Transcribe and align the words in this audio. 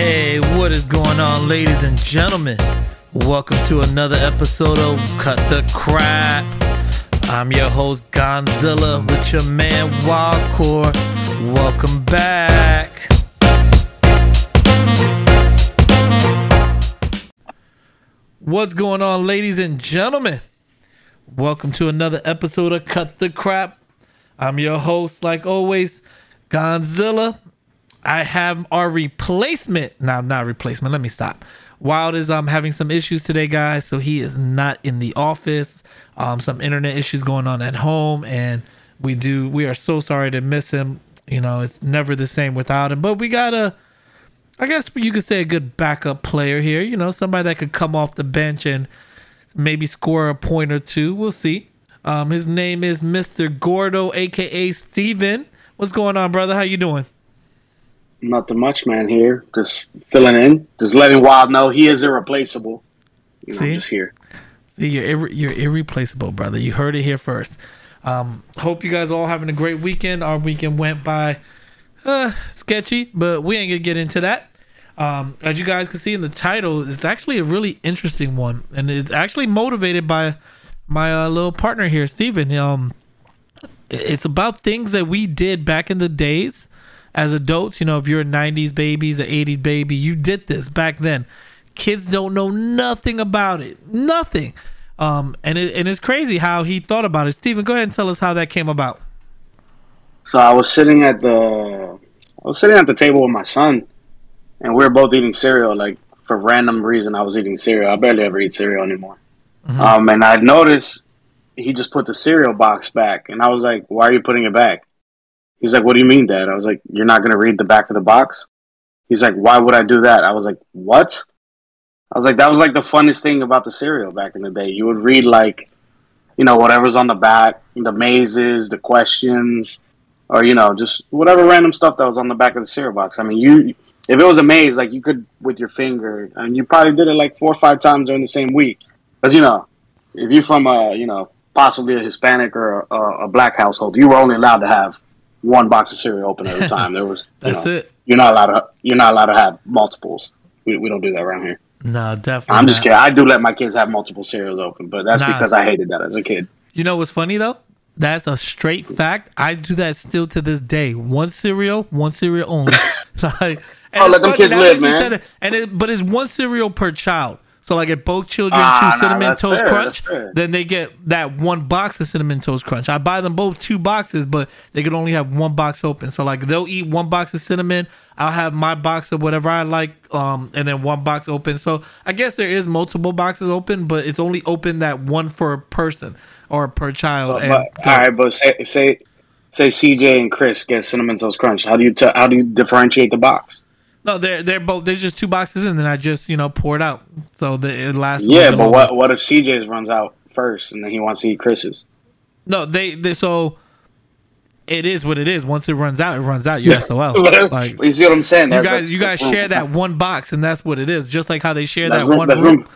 Hey, 0.00 0.38
what 0.56 0.70
is 0.70 0.84
going 0.84 1.18
on, 1.18 1.48
ladies 1.48 1.82
and 1.82 1.98
gentlemen? 1.98 2.56
Welcome 3.12 3.56
to 3.66 3.80
another 3.80 4.14
episode 4.14 4.78
of 4.78 4.96
Cut 5.18 5.38
the 5.50 5.68
Crap. 5.74 6.44
I'm 7.24 7.50
your 7.50 7.68
host, 7.68 8.08
Gonzilla, 8.12 9.04
with 9.10 9.32
your 9.32 9.42
man, 9.42 9.90
Wildcore. 10.02 10.94
Welcome 11.52 12.04
back. 12.04 13.10
What's 18.38 18.74
going 18.74 19.02
on, 19.02 19.26
ladies 19.26 19.58
and 19.58 19.80
gentlemen? 19.80 20.40
Welcome 21.26 21.72
to 21.72 21.88
another 21.88 22.20
episode 22.24 22.72
of 22.72 22.84
Cut 22.84 23.18
the 23.18 23.30
Crap. 23.30 23.82
I'm 24.38 24.60
your 24.60 24.78
host, 24.78 25.24
like 25.24 25.44
always, 25.44 26.02
Gonzilla. 26.50 27.40
I 28.08 28.22
have 28.22 28.66
our 28.72 28.88
replacement. 28.88 30.00
Now, 30.00 30.22
not 30.22 30.46
replacement. 30.46 30.92
Let 30.92 31.02
me 31.02 31.10
stop. 31.10 31.44
Wild 31.78 32.14
is 32.14 32.30
um 32.30 32.46
having 32.46 32.72
some 32.72 32.90
issues 32.90 33.22
today, 33.22 33.46
guys, 33.46 33.84
so 33.84 33.98
he 33.98 34.20
is 34.20 34.38
not 34.38 34.78
in 34.82 34.98
the 34.98 35.12
office. 35.14 35.82
Um, 36.16 36.40
some 36.40 36.62
internet 36.62 36.96
issues 36.96 37.22
going 37.22 37.46
on 37.46 37.60
at 37.60 37.76
home, 37.76 38.24
and 38.24 38.62
we 38.98 39.14
do. 39.14 39.48
We 39.50 39.66
are 39.66 39.74
so 39.74 40.00
sorry 40.00 40.30
to 40.30 40.40
miss 40.40 40.70
him. 40.70 41.00
You 41.28 41.42
know, 41.42 41.60
it's 41.60 41.82
never 41.82 42.16
the 42.16 42.26
same 42.26 42.54
without 42.54 42.92
him. 42.92 43.02
But 43.02 43.14
we 43.14 43.28
got 43.28 43.52
a, 43.52 43.74
I 44.58 44.66
guess 44.66 44.90
you 44.94 45.12
could 45.12 45.24
say 45.24 45.42
a 45.42 45.44
good 45.44 45.76
backup 45.76 46.22
player 46.22 46.62
here. 46.62 46.80
You 46.80 46.96
know, 46.96 47.10
somebody 47.10 47.44
that 47.44 47.58
could 47.58 47.72
come 47.72 47.94
off 47.94 48.14
the 48.14 48.24
bench 48.24 48.64
and 48.64 48.88
maybe 49.54 49.86
score 49.86 50.30
a 50.30 50.34
point 50.34 50.72
or 50.72 50.78
two. 50.80 51.14
We'll 51.14 51.30
see. 51.30 51.68
Um, 52.06 52.30
his 52.30 52.46
name 52.46 52.82
is 52.82 53.02
Mr. 53.02 53.56
Gordo, 53.56 54.12
aka 54.14 54.72
Steven. 54.72 55.44
What's 55.76 55.92
going 55.92 56.16
on, 56.16 56.32
brother? 56.32 56.54
How 56.54 56.62
you 56.62 56.78
doing? 56.78 57.04
Nothing 58.20 58.58
much, 58.58 58.86
man. 58.86 59.08
Here, 59.08 59.44
just 59.54 59.88
filling 60.06 60.36
in, 60.36 60.66
just 60.80 60.94
letting 60.94 61.22
Wild 61.22 61.50
know 61.50 61.70
he 61.70 61.86
is 61.86 62.02
irreplaceable. 62.02 62.82
You 63.46 63.54
know, 63.54 63.60
See? 63.60 63.74
just 63.74 63.88
here. 63.88 64.12
See, 64.76 64.88
you're 64.88 65.16
irre- 65.16 65.30
you're 65.32 65.52
irreplaceable, 65.52 66.32
brother. 66.32 66.58
You 66.58 66.72
heard 66.72 66.96
it 66.96 67.02
here 67.02 67.18
first. 67.18 67.58
Um, 68.04 68.42
hope 68.56 68.84
you 68.84 68.90
guys 68.90 69.10
all 69.10 69.26
having 69.26 69.48
a 69.48 69.52
great 69.52 69.80
weekend. 69.80 70.24
Our 70.24 70.38
weekend 70.38 70.78
went 70.78 71.04
by 71.04 71.38
uh, 72.04 72.32
sketchy, 72.50 73.10
but 73.14 73.42
we 73.42 73.56
ain't 73.56 73.70
gonna 73.70 73.78
get 73.78 73.96
into 73.96 74.20
that. 74.20 74.50
Um, 74.96 75.36
as 75.42 75.58
you 75.58 75.64
guys 75.64 75.88
can 75.88 76.00
see 76.00 76.12
in 76.12 76.22
the 76.22 76.28
title, 76.28 76.88
it's 76.88 77.04
actually 77.04 77.38
a 77.38 77.44
really 77.44 77.78
interesting 77.84 78.34
one, 78.34 78.64
and 78.74 78.90
it's 78.90 79.12
actually 79.12 79.46
motivated 79.46 80.08
by 80.08 80.36
my 80.88 81.24
uh, 81.24 81.28
little 81.28 81.52
partner 81.52 81.86
here, 81.86 82.06
Steven. 82.08 82.52
Um, 82.56 82.92
it's 83.90 84.24
about 84.24 84.60
things 84.60 84.90
that 84.92 85.06
we 85.06 85.26
did 85.26 85.64
back 85.64 85.90
in 85.90 85.98
the 85.98 86.08
days 86.08 86.67
as 87.18 87.32
adults. 87.32 87.80
You 87.80 87.86
know, 87.86 87.98
if 87.98 88.06
you're 88.06 88.20
a 88.20 88.24
90s 88.24 88.72
babies, 88.72 89.18
an 89.18 89.26
80s 89.26 89.60
baby, 89.60 89.96
you 89.96 90.14
did 90.14 90.46
this 90.46 90.68
back 90.68 90.98
then. 90.98 91.26
Kids 91.74 92.06
don't 92.06 92.32
know 92.32 92.48
nothing 92.48 93.18
about 93.18 93.60
it. 93.60 93.86
Nothing. 93.88 94.54
Um, 95.00 95.36
and 95.42 95.58
it, 95.58 95.74
and 95.74 95.88
it's 95.88 96.00
crazy 96.00 96.38
how 96.38 96.62
he 96.62 96.78
thought 96.80 97.04
about 97.04 97.26
it. 97.26 97.32
Steven, 97.32 97.64
go 97.64 97.74
ahead 97.74 97.84
and 97.84 97.94
tell 97.94 98.08
us 98.08 98.20
how 98.20 98.34
that 98.34 98.50
came 98.50 98.68
about. 98.68 99.00
So 100.22 100.38
I 100.38 100.52
was 100.52 100.70
sitting 100.70 101.04
at 101.04 101.20
the, 101.20 101.98
I 102.44 102.48
was 102.48 102.58
sitting 102.58 102.76
at 102.76 102.86
the 102.86 102.94
table 102.94 103.22
with 103.22 103.30
my 103.30 103.42
son, 103.42 103.86
and 104.60 104.74
we 104.74 104.84
were 104.84 104.90
both 104.90 105.12
eating 105.12 105.32
cereal. 105.32 105.74
Like 105.76 105.98
for 106.22 106.36
random 106.36 106.84
reason, 106.84 107.14
I 107.14 107.22
was 107.22 107.36
eating 107.36 107.56
cereal. 107.56 107.90
I 107.90 107.96
barely 107.96 108.24
ever 108.24 108.38
eat 108.38 108.54
cereal 108.54 108.84
anymore. 108.84 109.18
Mhm. 109.66 109.78
Um, 109.78 110.08
and 110.08 110.22
I 110.22 110.36
noticed 110.36 111.02
he 111.56 111.72
just 111.72 111.90
put 111.90 112.06
the 112.06 112.14
cereal 112.14 112.52
box 112.52 112.90
back, 112.90 113.28
and 113.28 113.40
I 113.42 113.48
was 113.48 113.62
like, 113.62 113.84
"Why 113.88 114.08
are 114.08 114.12
you 114.12 114.20
putting 114.20 114.44
it 114.44 114.52
back?" 114.52 114.87
He's 115.60 115.74
like, 115.74 115.84
"What 115.84 115.94
do 115.94 116.00
you 116.00 116.04
mean, 116.04 116.26
Dad?" 116.26 116.48
I 116.48 116.54
was 116.54 116.66
like, 116.66 116.80
"You're 116.90 117.06
not 117.06 117.22
gonna 117.22 117.38
read 117.38 117.58
the 117.58 117.64
back 117.64 117.90
of 117.90 117.94
the 117.94 118.00
box." 118.00 118.46
He's 119.08 119.22
like, 119.22 119.34
"Why 119.34 119.58
would 119.58 119.74
I 119.74 119.82
do 119.82 120.00
that?" 120.02 120.24
I 120.24 120.32
was 120.32 120.44
like, 120.44 120.58
"What?" 120.72 121.24
I 122.12 122.18
was 122.18 122.24
like, 122.24 122.36
"That 122.36 122.50
was 122.50 122.58
like 122.58 122.74
the 122.74 122.80
funnest 122.80 123.20
thing 123.20 123.42
about 123.42 123.64
the 123.64 123.72
cereal 123.72 124.12
back 124.12 124.34
in 124.36 124.42
the 124.42 124.50
day. 124.50 124.68
You 124.68 124.86
would 124.86 124.98
read 124.98 125.24
like, 125.24 125.70
you 126.36 126.44
know, 126.44 126.56
whatever's 126.56 126.96
on 126.96 127.06
the 127.06 127.14
back, 127.14 127.62
the 127.74 127.92
mazes, 127.92 128.68
the 128.68 128.78
questions, 128.78 129.80
or 130.28 130.44
you 130.44 130.54
know, 130.54 130.74
just 130.74 131.04
whatever 131.10 131.44
random 131.44 131.72
stuff 131.72 131.96
that 131.96 132.06
was 132.06 132.18
on 132.18 132.28
the 132.28 132.34
back 132.34 132.56
of 132.56 132.62
the 132.62 132.66
cereal 132.66 132.92
box. 132.92 133.18
I 133.18 133.22
mean, 133.22 133.38
you." 133.38 133.74
If 134.08 134.18
it 134.18 134.24
was 134.24 134.38
a 134.38 134.42
maze, 134.42 134.74
like 134.74 134.90
you 134.90 135.02
could 135.02 135.26
with 135.42 135.58
your 135.60 135.68
finger, 135.68 136.30
and 136.34 136.56
you 136.56 136.64
probably 136.64 136.96
did 136.96 137.08
it 137.08 137.12
like 137.12 137.36
four 137.36 137.50
or 137.50 137.54
five 137.54 137.78
times 137.78 138.06
during 138.06 138.22
the 138.22 138.28
same 138.28 138.54
week, 138.54 138.78
because 139.20 139.34
you 139.34 139.42
know, 139.42 139.66
if 140.14 140.30
you're 140.30 140.42
from 140.42 140.66
a 140.66 140.94
you 140.94 141.06
know 141.06 141.30
possibly 141.52 141.94
a 141.94 142.00
Hispanic 142.00 142.56
or 142.56 142.86
a, 142.90 143.24
a 143.24 143.28
black 143.28 143.58
household, 143.58 143.96
you 143.96 144.08
were 144.08 144.16
only 144.16 144.36
allowed 144.36 144.58
to 144.58 144.66
have 144.66 144.98
one 145.42 145.68
box 145.68 145.92
of 145.92 145.98
cereal 145.98 146.28
open 146.30 146.46
at 146.46 146.60
a 146.62 146.68
time. 146.68 146.92
There 146.92 147.04
was 147.06 147.20
you 147.42 147.52
That's 147.52 147.64
know, 147.64 147.72
it. 147.76 147.92
you're 148.06 148.16
not 148.18 148.32
allowed 148.32 148.46
to 148.46 148.66
you're 148.82 148.96
not 148.96 149.12
allowed 149.12 149.26
to 149.26 149.34
have 149.38 149.58
multiples. 149.64 150.32
We, 150.64 150.76
we 150.76 150.88
don't 150.88 151.00
do 151.00 151.12
that 151.12 151.20
around 151.22 151.42
here. 151.42 151.60
No, 151.84 152.16
definitely. 152.16 152.58
I'm 152.58 152.66
just 152.66 152.80
not. 152.80 152.82
kidding. 152.84 152.98
I 152.98 153.10
do 153.10 153.24
let 153.24 153.40
my 153.40 153.52
kids 153.52 153.74
have 153.76 153.88
multiple 153.88 154.24
cereals 154.24 154.58
open, 154.58 154.88
but 154.88 155.04
that's 155.04 155.20
Nah. 155.20 155.32
because 155.32 155.52
I 155.52 155.64
hated 155.64 155.88
that 155.90 156.02
as 156.02 156.14
a 156.14 156.22
kid. 156.22 156.48
You 156.72 156.84
know 156.84 156.96
what's 156.96 157.10
funny 157.10 157.36
though? 157.36 157.56
That's 157.96 158.26
a 158.26 158.36
straight 158.36 158.86
fact. 158.86 159.30
I 159.36 159.54
do 159.54 159.74
that 159.76 159.96
still 159.96 160.26
to 160.28 160.40
this 160.42 160.60
day. 160.60 160.94
One 160.94 161.30
cereal, 161.30 161.84
one 161.90 162.10
cereal 162.12 162.48
only. 162.52 162.72
like, 163.40 163.62
and 163.92 164.02
Oh, 164.04 164.06
let 164.06 164.22
them 164.22 164.34
kids 164.34 164.54
live, 164.54 164.80
man. 164.80 165.14
it, 165.14 165.22
and 165.40 165.54
it, 165.54 165.76
but 165.76 165.90
it's 165.90 166.02
one 166.02 166.28
cereal 166.28 166.70
per 166.70 166.92
child. 166.92 167.38
So 167.68 167.76
like 167.76 167.90
if 167.90 168.02
both 168.02 168.28
children 168.28 168.58
Ah, 168.64 168.92
choose 168.92 169.00
cinnamon 169.02 169.28
that's 169.28 169.42
toast 169.42 169.60
fair, 169.60 169.68
crunch, 169.68 170.02
then 170.32 170.52
they 170.52 170.64
get 170.64 170.90
that 171.06 171.36
one 171.36 171.68
box 171.68 172.00
of 172.00 172.08
cinnamon 172.08 172.40
toast 172.40 172.64
crunch. 172.64 172.88
I 172.88 172.96
buy 172.96 173.20
them 173.20 173.36
both 173.36 173.60
two 173.60 173.78
boxes, 173.78 174.24
but 174.24 174.48
they 174.72 174.82
could 174.82 174.94
only 174.94 175.12
have 175.12 175.36
one 175.36 175.54
box 175.54 175.84
open. 175.84 176.10
So 176.10 176.24
like 176.24 176.46
they'll 176.46 176.66
eat 176.66 176.86
one 176.86 177.10
box 177.10 177.34
of 177.34 177.42
cinnamon. 177.42 177.86
I'll 178.16 178.32
have 178.32 178.54
my 178.54 178.74
box 178.74 179.12
of 179.12 179.20
whatever 179.20 179.50
I 179.50 179.64
like, 179.64 179.90
um, 180.14 180.50
and 180.54 180.66
then 180.66 180.80
one 180.80 181.04
box 181.04 181.28
open. 181.28 181.58
So 181.58 181.82
I 182.06 182.14
guess 182.14 182.36
there 182.36 182.48
is 182.48 182.66
multiple 182.66 183.12
boxes 183.12 183.50
open, 183.50 183.84
but 183.84 184.06
it's 184.06 184.18
only 184.18 184.42
open 184.46 184.78
that 184.78 185.00
one 185.00 185.28
for 185.28 185.52
a 185.52 185.58
person 185.58 186.16
or 186.48 186.68
per 186.68 186.90
child. 186.90 187.26
So, 187.26 187.36
and 187.36 187.50
but, 187.50 187.84
so- 187.84 187.90
all 187.90 187.98
right, 187.98 188.16
but 188.16 188.32
say 188.32 188.54
say 188.64 188.98
say 189.52 189.68
CJ 189.68 190.18
and 190.20 190.32
Chris 190.32 190.64
get 190.64 190.86
cinnamon 190.86 191.18
toast 191.18 191.38
crunch. 191.38 191.66
How 191.66 191.76
do 191.76 191.84
you 191.84 191.92
t- 191.92 192.08
how 192.14 192.28
do 192.28 192.36
you 192.36 192.44
differentiate 192.44 193.10
the 193.10 193.18
box? 193.18 193.60
No, 194.04 194.16
they're 194.18 194.42
they're 194.42 194.60
both. 194.60 194.84
There's 194.84 195.00
just 195.02 195.18
two 195.18 195.26
boxes 195.26 195.66
and 195.66 195.78
then 195.78 195.86
I 195.86 195.96
just 195.96 196.28
you 196.28 196.36
know 196.36 196.48
pour 196.48 196.76
it 196.76 196.82
out, 196.82 197.02
so 197.32 197.56
that 197.58 197.70
it 197.76 197.94
lasts. 197.94 198.26
Yeah, 198.26 198.50
but 198.50 198.58
longer. 198.58 198.72
what 198.72 198.96
what 198.96 199.10
if 199.10 199.18
CJ's 199.18 199.66
runs 199.66 199.90
out 199.90 200.14
first 200.34 200.72
and 200.72 200.82
then 200.84 200.90
he 200.90 201.00
wants 201.00 201.20
to 201.22 201.28
eat 201.28 201.38
Chris's? 201.38 201.84
No, 202.46 202.64
they, 202.64 202.94
they 202.94 203.12
so 203.12 203.58
it 204.66 204.86
is 204.86 205.04
what 205.04 205.18
it 205.18 205.28
is. 205.28 205.44
Once 205.44 205.68
it 205.68 205.74
runs 205.74 206.00
out, 206.00 206.16
it 206.16 206.22
runs 206.22 206.46
out. 206.46 206.62
You're 206.62 206.80
SOL. 206.80 207.22
Like 207.50 207.82
you 207.82 207.92
see 207.92 208.04
what 208.04 208.12
I'm 208.12 208.22
saying? 208.22 208.48
you 208.48 208.54
That- 208.54 208.64
guys, 208.64 208.70
that's- 208.72 208.90
you 208.90 208.98
guys 209.00 209.18
share 209.20 209.48
that 209.48 209.70
one 209.70 209.98
box, 209.98 210.32
and 210.32 210.42
that's 210.42 210.64
what 210.64 210.78
it 210.78 210.88
is. 210.88 211.10
Just 211.10 211.28
like 211.28 211.42
how 211.42 211.52
they 211.52 211.66
share 211.66 211.88
That's 211.88 212.02
that 212.04 212.08
room, 212.08 212.18
one 212.18 212.28
that's 212.28 212.40
room. 212.40 212.60
room. 212.60 212.68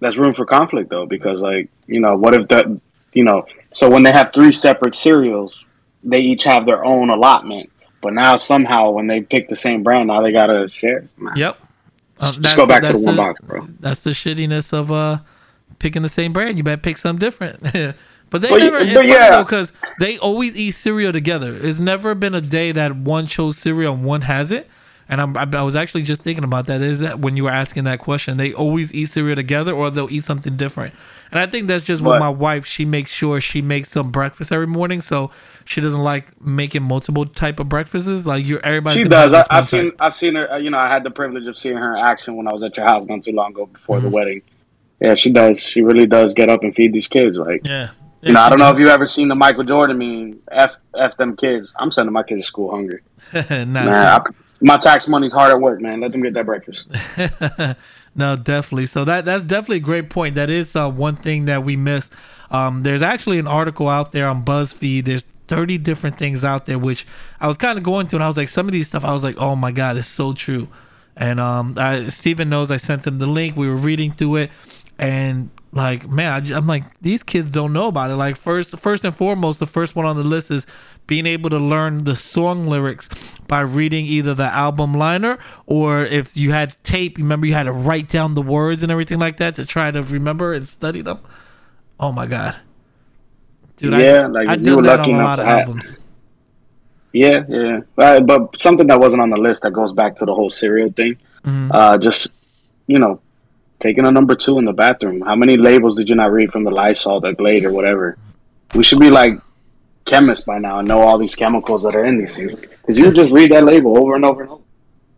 That's 0.00 0.16
room 0.16 0.34
for 0.34 0.44
conflict 0.46 0.90
though, 0.90 1.06
because 1.06 1.40
like 1.40 1.68
you 1.86 2.00
know, 2.00 2.16
what 2.16 2.34
if 2.34 2.48
that 2.48 2.66
you 3.12 3.24
know? 3.24 3.46
So 3.72 3.90
when 3.90 4.02
they 4.02 4.12
have 4.12 4.32
three 4.32 4.52
separate 4.52 4.94
cereals, 4.94 5.70
they 6.04 6.20
each 6.20 6.44
have 6.44 6.64
their 6.66 6.84
own 6.84 7.10
allotment. 7.10 7.70
But 8.06 8.12
now 8.14 8.36
somehow 8.36 8.90
when 8.92 9.08
they 9.08 9.20
pick 9.20 9.48
the 9.48 9.56
same 9.56 9.82
brand, 9.82 10.06
now 10.06 10.20
they 10.20 10.30
gotta 10.30 10.68
share. 10.70 11.08
Nah. 11.18 11.32
Yep. 11.34 11.58
Uh, 12.20 12.32
Just 12.38 12.54
go 12.54 12.64
back 12.64 12.82
to 12.82 12.86
the 12.86 12.92
that's 12.92 13.04
one 13.04 13.16
box, 13.16 13.40
bro. 13.40 13.66
That's 13.80 14.04
the 14.04 14.10
shittiness 14.10 14.72
of 14.72 14.92
uh 14.92 15.18
picking 15.80 16.02
the 16.02 16.08
same 16.08 16.32
brand. 16.32 16.56
You 16.56 16.62
better 16.62 16.80
pick 16.80 16.98
something 16.98 17.18
different. 17.18 17.60
but 18.30 18.42
they 18.42 18.48
But 18.48 18.58
never. 18.60 18.78
But 18.78 18.92
funny 18.94 19.08
yeah. 19.08 19.42
because 19.42 19.72
they 19.98 20.18
always 20.18 20.56
eat 20.56 20.70
cereal 20.70 21.12
together. 21.12 21.56
It's 21.56 21.80
never 21.80 22.14
been 22.14 22.36
a 22.36 22.40
day 22.40 22.70
that 22.70 22.94
one 22.94 23.26
chose 23.26 23.58
cereal 23.58 23.94
and 23.94 24.04
one 24.04 24.20
has 24.20 24.52
it. 24.52 24.68
And 25.08 25.20
I'm, 25.20 25.36
I, 25.36 25.46
I 25.52 25.62
was 25.62 25.76
actually 25.76 26.02
just 26.02 26.22
thinking 26.22 26.42
about 26.44 26.66
that. 26.66 26.80
Is 26.82 26.98
that 27.00 27.20
when 27.20 27.36
you 27.36 27.44
were 27.44 27.50
asking 27.50 27.84
that 27.84 28.00
question, 28.00 28.36
they 28.38 28.52
always 28.52 28.92
eat 28.92 29.06
cereal 29.06 29.36
together, 29.36 29.72
or 29.72 29.90
they'll 29.90 30.10
eat 30.10 30.24
something 30.24 30.56
different. 30.56 30.94
And 31.30 31.38
I 31.40 31.46
think 31.46 31.66
that's 31.68 31.84
just 31.84 32.02
what 32.02 32.18
my 32.20 32.28
wife. 32.28 32.66
She 32.66 32.84
makes 32.84 33.10
sure 33.12 33.40
she 33.40 33.62
makes 33.62 33.90
some 33.90 34.10
breakfast 34.10 34.50
every 34.52 34.66
morning, 34.66 35.00
so 35.00 35.30
she 35.64 35.80
doesn't 35.80 36.02
like 36.02 36.40
making 36.40 36.82
multiple 36.82 37.24
type 37.26 37.60
of 37.60 37.68
breakfasts. 37.68 38.26
Like 38.26 38.44
you're 38.46 38.64
everybody. 38.64 39.02
She 39.02 39.08
does. 39.08 39.32
I, 39.32 39.44
I've 39.50 39.68
seen. 39.68 39.92
I've 40.00 40.14
seen 40.14 40.34
her. 40.34 40.50
uh, 40.52 40.56
You 40.58 40.70
know, 40.70 40.78
I 40.78 40.88
had 40.88 41.04
the 41.04 41.10
privilege 41.10 41.46
of 41.46 41.56
seeing 41.56 41.76
her 41.76 41.96
in 41.96 42.02
action 42.02 42.36
when 42.36 42.48
I 42.48 42.52
was 42.52 42.62
at 42.64 42.76
your 42.76 42.86
house 42.86 43.06
not 43.06 43.22
too 43.22 43.32
long 43.32 43.50
ago 43.52 43.66
before 43.66 43.96
Mm-hmm. 43.98 44.06
the 44.06 44.10
wedding. 44.10 44.42
Yeah, 45.00 45.14
she 45.14 45.30
does. 45.30 45.60
She 45.62 45.82
really 45.82 46.06
does 46.06 46.32
get 46.32 46.48
up 46.48 46.62
and 46.62 46.74
feed 46.74 46.92
these 46.92 47.06
kids. 47.08 47.38
Like, 47.38 47.66
Yeah. 47.68 47.90
you 48.22 48.32
know, 48.32 48.40
I 48.40 48.48
don't 48.48 48.58
know 48.58 48.70
if 48.72 48.78
you 48.78 48.88
ever 48.88 49.04
seen 49.06 49.28
the 49.28 49.34
Michael 49.34 49.62
Jordan 49.64 49.98
meme. 49.98 50.40
F 50.50 50.78
f 50.96 51.16
them 51.16 51.36
kids. 51.36 51.72
I'm 51.78 51.92
sending 51.92 52.12
my 52.12 52.22
kids 52.22 52.42
to 52.42 52.46
school 52.46 52.70
hungry. 52.70 53.02
nah, 53.66 54.16
I, 54.18 54.20
my 54.60 54.76
tax 54.78 55.08
money's 55.08 55.32
hard 55.32 55.50
at 55.50 55.60
work, 55.60 55.80
man. 55.80 56.00
Let 56.00 56.12
them 56.12 56.22
get 56.22 56.34
that 56.34 56.46
breakfast. 56.46 56.86
no, 58.14 58.36
definitely. 58.36 58.86
So 58.86 59.04
that 59.04 59.24
that's 59.24 59.44
definitely 59.44 59.78
a 59.78 59.80
great 59.80 60.10
point. 60.10 60.34
That 60.34 60.50
is 60.50 60.74
uh, 60.74 60.90
one 60.90 61.16
thing 61.16 61.46
that 61.46 61.64
we 61.64 61.76
miss. 61.76 62.10
Um, 62.50 62.82
there's 62.82 63.02
actually 63.02 63.38
an 63.38 63.46
article 63.46 63.88
out 63.88 64.12
there 64.12 64.28
on 64.28 64.44
BuzzFeed. 64.44 65.04
There's 65.04 65.26
30 65.48 65.78
different 65.78 66.18
things 66.18 66.44
out 66.44 66.66
there, 66.66 66.78
which 66.78 67.06
I 67.40 67.48
was 67.48 67.56
kind 67.56 67.78
of 67.78 67.84
going 67.84 68.08
through, 68.08 68.18
and 68.18 68.24
I 68.24 68.28
was 68.28 68.36
like, 68.36 68.48
some 68.48 68.66
of 68.66 68.72
these 68.72 68.88
stuff, 68.88 69.04
I 69.04 69.12
was 69.12 69.22
like, 69.22 69.36
oh 69.38 69.56
my 69.56 69.72
god, 69.72 69.96
it's 69.96 70.08
so 70.08 70.32
true. 70.32 70.68
And 71.16 71.40
um, 71.40 71.74
I, 71.78 72.08
Steven 72.08 72.48
knows 72.48 72.70
I 72.70 72.76
sent 72.76 73.06
him 73.06 73.18
the 73.18 73.26
link. 73.26 73.56
We 73.56 73.68
were 73.68 73.76
reading 73.76 74.12
through 74.12 74.36
it, 74.36 74.50
and 74.98 75.50
like 75.72 76.08
man 76.08 76.32
I, 76.32 76.56
am 76.56 76.66
like 76.66 76.98
these 77.00 77.22
kids 77.22 77.50
don't 77.50 77.72
know 77.72 77.88
about 77.88 78.10
it 78.10 78.16
like 78.16 78.36
first 78.36 78.78
first 78.78 79.04
and 79.04 79.14
foremost 79.14 79.58
the 79.58 79.66
first 79.66 79.94
one 79.94 80.06
on 80.06 80.16
the 80.16 80.24
list 80.24 80.50
is 80.50 80.66
being 81.06 81.26
able 81.26 81.50
to 81.50 81.58
learn 81.58 82.04
the 82.04 82.16
song 82.16 82.66
lyrics 82.66 83.08
by 83.46 83.60
reading 83.60 84.06
either 84.06 84.34
the 84.34 84.44
album 84.44 84.94
liner 84.94 85.38
or 85.66 86.04
if 86.04 86.36
you 86.36 86.52
had 86.52 86.82
tape 86.82 87.18
remember 87.18 87.46
you 87.46 87.52
had 87.52 87.64
to 87.64 87.72
write 87.72 88.08
down 88.08 88.34
the 88.34 88.42
words 88.42 88.82
and 88.82 88.90
everything 88.90 89.18
like 89.18 89.36
that 89.36 89.54
to 89.56 89.66
try 89.66 89.90
to 89.90 90.02
remember 90.02 90.52
and 90.52 90.66
study 90.66 91.02
them 91.02 91.20
oh 92.00 92.10
my 92.10 92.26
god 92.26 92.56
dude 93.76 93.92
yeah 93.92 94.22
I, 94.22 94.26
like 94.26 94.48
I 94.48 94.54
you 94.54 94.76
were 94.76 94.82
lucky 94.82 95.10
enough 95.10 95.36
to 95.36 95.44
have, 95.44 95.60
albums. 95.60 95.98
yeah 97.12 97.44
yeah 97.48 97.80
uh, 97.98 98.20
but 98.20 98.58
something 98.58 98.86
that 98.86 98.98
wasn't 98.98 99.20
on 99.20 99.30
the 99.30 99.40
list 99.40 99.62
that 99.62 99.72
goes 99.72 99.92
back 99.92 100.16
to 100.16 100.24
the 100.24 100.34
whole 100.34 100.50
serial 100.50 100.90
thing 100.90 101.18
mm-hmm. 101.44 101.70
uh, 101.70 101.98
just 101.98 102.28
you 102.86 102.98
know 102.98 103.20
taking 103.80 104.06
a 104.06 104.10
number 104.10 104.34
two 104.34 104.58
in 104.58 104.64
the 104.64 104.72
bathroom. 104.72 105.20
How 105.20 105.36
many 105.36 105.56
labels 105.56 105.96
did 105.96 106.08
you 106.08 106.14
not 106.14 106.32
read 106.32 106.52
from 106.52 106.64
the 106.64 106.70
Lysol, 106.70 107.20
the 107.20 107.32
Glade, 107.32 107.64
or 107.64 107.72
whatever? 107.72 108.16
We 108.74 108.82
should 108.82 109.00
be 109.00 109.10
like 109.10 109.38
chemists 110.04 110.44
by 110.44 110.58
now 110.58 110.78
and 110.78 110.88
know 110.88 111.00
all 111.00 111.18
these 111.18 111.34
chemicals 111.34 111.82
that 111.82 111.94
are 111.94 112.04
in 112.04 112.18
these 112.18 112.36
things 112.36 112.54
because 112.54 112.98
you 112.98 113.12
just 113.12 113.32
read 113.32 113.50
that 113.52 113.64
label 113.64 113.98
over 113.98 114.14
and 114.14 114.24
over 114.24 114.42
and 114.42 114.50
over. 114.50 114.62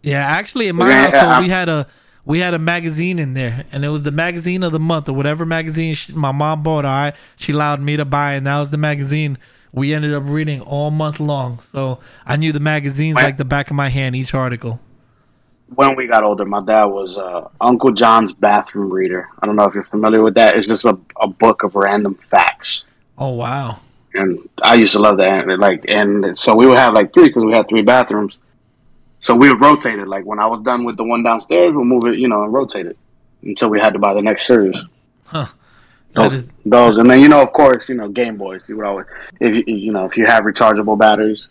Yeah, 0.03 0.25
actually, 0.25 0.69
in 0.69 0.77
my 0.77 0.93
household, 0.93 1.43
we 1.43 1.49
had 1.49 1.69
a 1.69 1.87
we 2.25 2.41
had 2.41 2.55
a 2.55 2.59
magazine 2.59 3.19
in 3.19 3.35
there, 3.35 3.65
and 3.73 3.85
it 3.85 3.89
was 3.89 4.03
the 4.03 4.11
magazine 4.11 4.63
of 4.63 4.73
the 4.73 4.79
month 4.81 5.09
or 5.09 5.13
whatever 5.13 5.45
magazine 5.45 5.95
she, 5.95 6.13
my 6.13 6.33
mom 6.33 6.63
bought. 6.63 6.85
All 6.85 6.91
right, 6.91 7.15
she 7.37 7.53
allowed 7.53 7.81
me 7.81 7.97
to 7.97 8.05
buy, 8.05 8.35
and 8.35 8.47
that 8.47 8.59
was 8.59 8.71
the 8.71 8.79
magazine 8.79 9.39
we 9.73 9.93
ended 9.93 10.15
up 10.15 10.23
reading 10.27 10.61
all 10.63 10.91
month 10.91 11.21
long. 11.21 11.61
So 11.73 11.99
I 12.25 12.37
knew 12.37 12.53
the 12.53 12.61
magazines 12.61 13.17
like 13.17 13.37
the 13.37 13.45
back 13.45 13.71
of 13.71 13.77
my 13.77 13.89
hand, 13.91 14.17
each 14.17 14.35
article 14.35 14.81
when 15.75 15.97
we 15.97 16.07
got 16.07 16.25
older, 16.25 16.45
my 16.45 16.63
dad 16.63 16.87
was 16.87 17.19
uh, 17.19 17.49
Uncle 17.61 17.93
John's 17.93 18.33
bathroom 18.33 18.91
reader. 18.91 19.29
I 19.41 19.47
don't 19.47 19.57
know 19.57 19.65
if 19.65 19.75
you're 19.75 19.85
familiar 19.85 20.23
with 20.23 20.35
that. 20.35 20.57
It's 20.57 20.69
just 20.69 20.85
a, 20.85 20.99
a 21.21 21.29
book 21.29 21.63
of 21.63 21.75
random 21.75 22.15
facts. 22.15 22.87
Oh 23.17 23.31
wow! 23.31 23.81
And 24.15 24.49
I 24.63 24.75
used 24.75 24.93
to 24.93 24.99
love 24.99 25.19
that. 25.19 25.49
And 25.49 25.61
like, 25.61 25.85
and 25.89 26.37
so 26.37 26.55
we 26.55 26.67
would 26.67 26.79
have 26.79 26.95
like 26.95 27.13
three 27.13 27.27
because 27.27 27.45
we 27.45 27.53
had 27.53 27.69
three 27.69 27.83
bathrooms. 27.83 28.39
So 29.21 29.35
we 29.35 29.49
would 29.53 29.61
rotate 29.61 29.99
it. 29.99 30.09
Like 30.09 30.25
when 30.25 30.39
I 30.39 30.47
was 30.47 30.61
done 30.61 30.85
with 30.85 30.97
the 30.97 31.05
one 31.05 31.23
downstairs, 31.23 31.75
we'll 31.75 31.85
move 31.85 32.05
it, 32.05 32.19
you 32.19 32.29
know, 32.29 32.45
and 32.45 32.53
rotate 32.53 32.87
it 32.87 32.97
until 33.43 33.69
we 33.69 33.81
had 33.81 33.93
to 33.93 33.99
buy 33.99 34.15
the 34.15 34.23
next 34.23 34.47
series. 34.47 34.77
Huh. 35.25 35.47
Those, 36.15 36.33
is... 36.33 36.53
those, 36.65 36.99
and 36.99 37.11
then 37.11 37.21
you 37.21 37.29
know, 37.29 37.43
of 37.43 37.53
course, 37.53 37.89
you 37.89 37.95
know, 37.95 38.09
Game 38.09 38.37
Boys. 38.37 38.63
You 38.67 38.77
would 38.77 38.87
always, 38.87 39.07
if 39.41 39.57
you, 39.57 39.65
you 39.67 39.93
know, 39.93 40.07
if 40.07 40.17
you 40.17 40.27
have 40.27 40.45
rechargeable 40.45 40.99
batteries, 40.99 41.49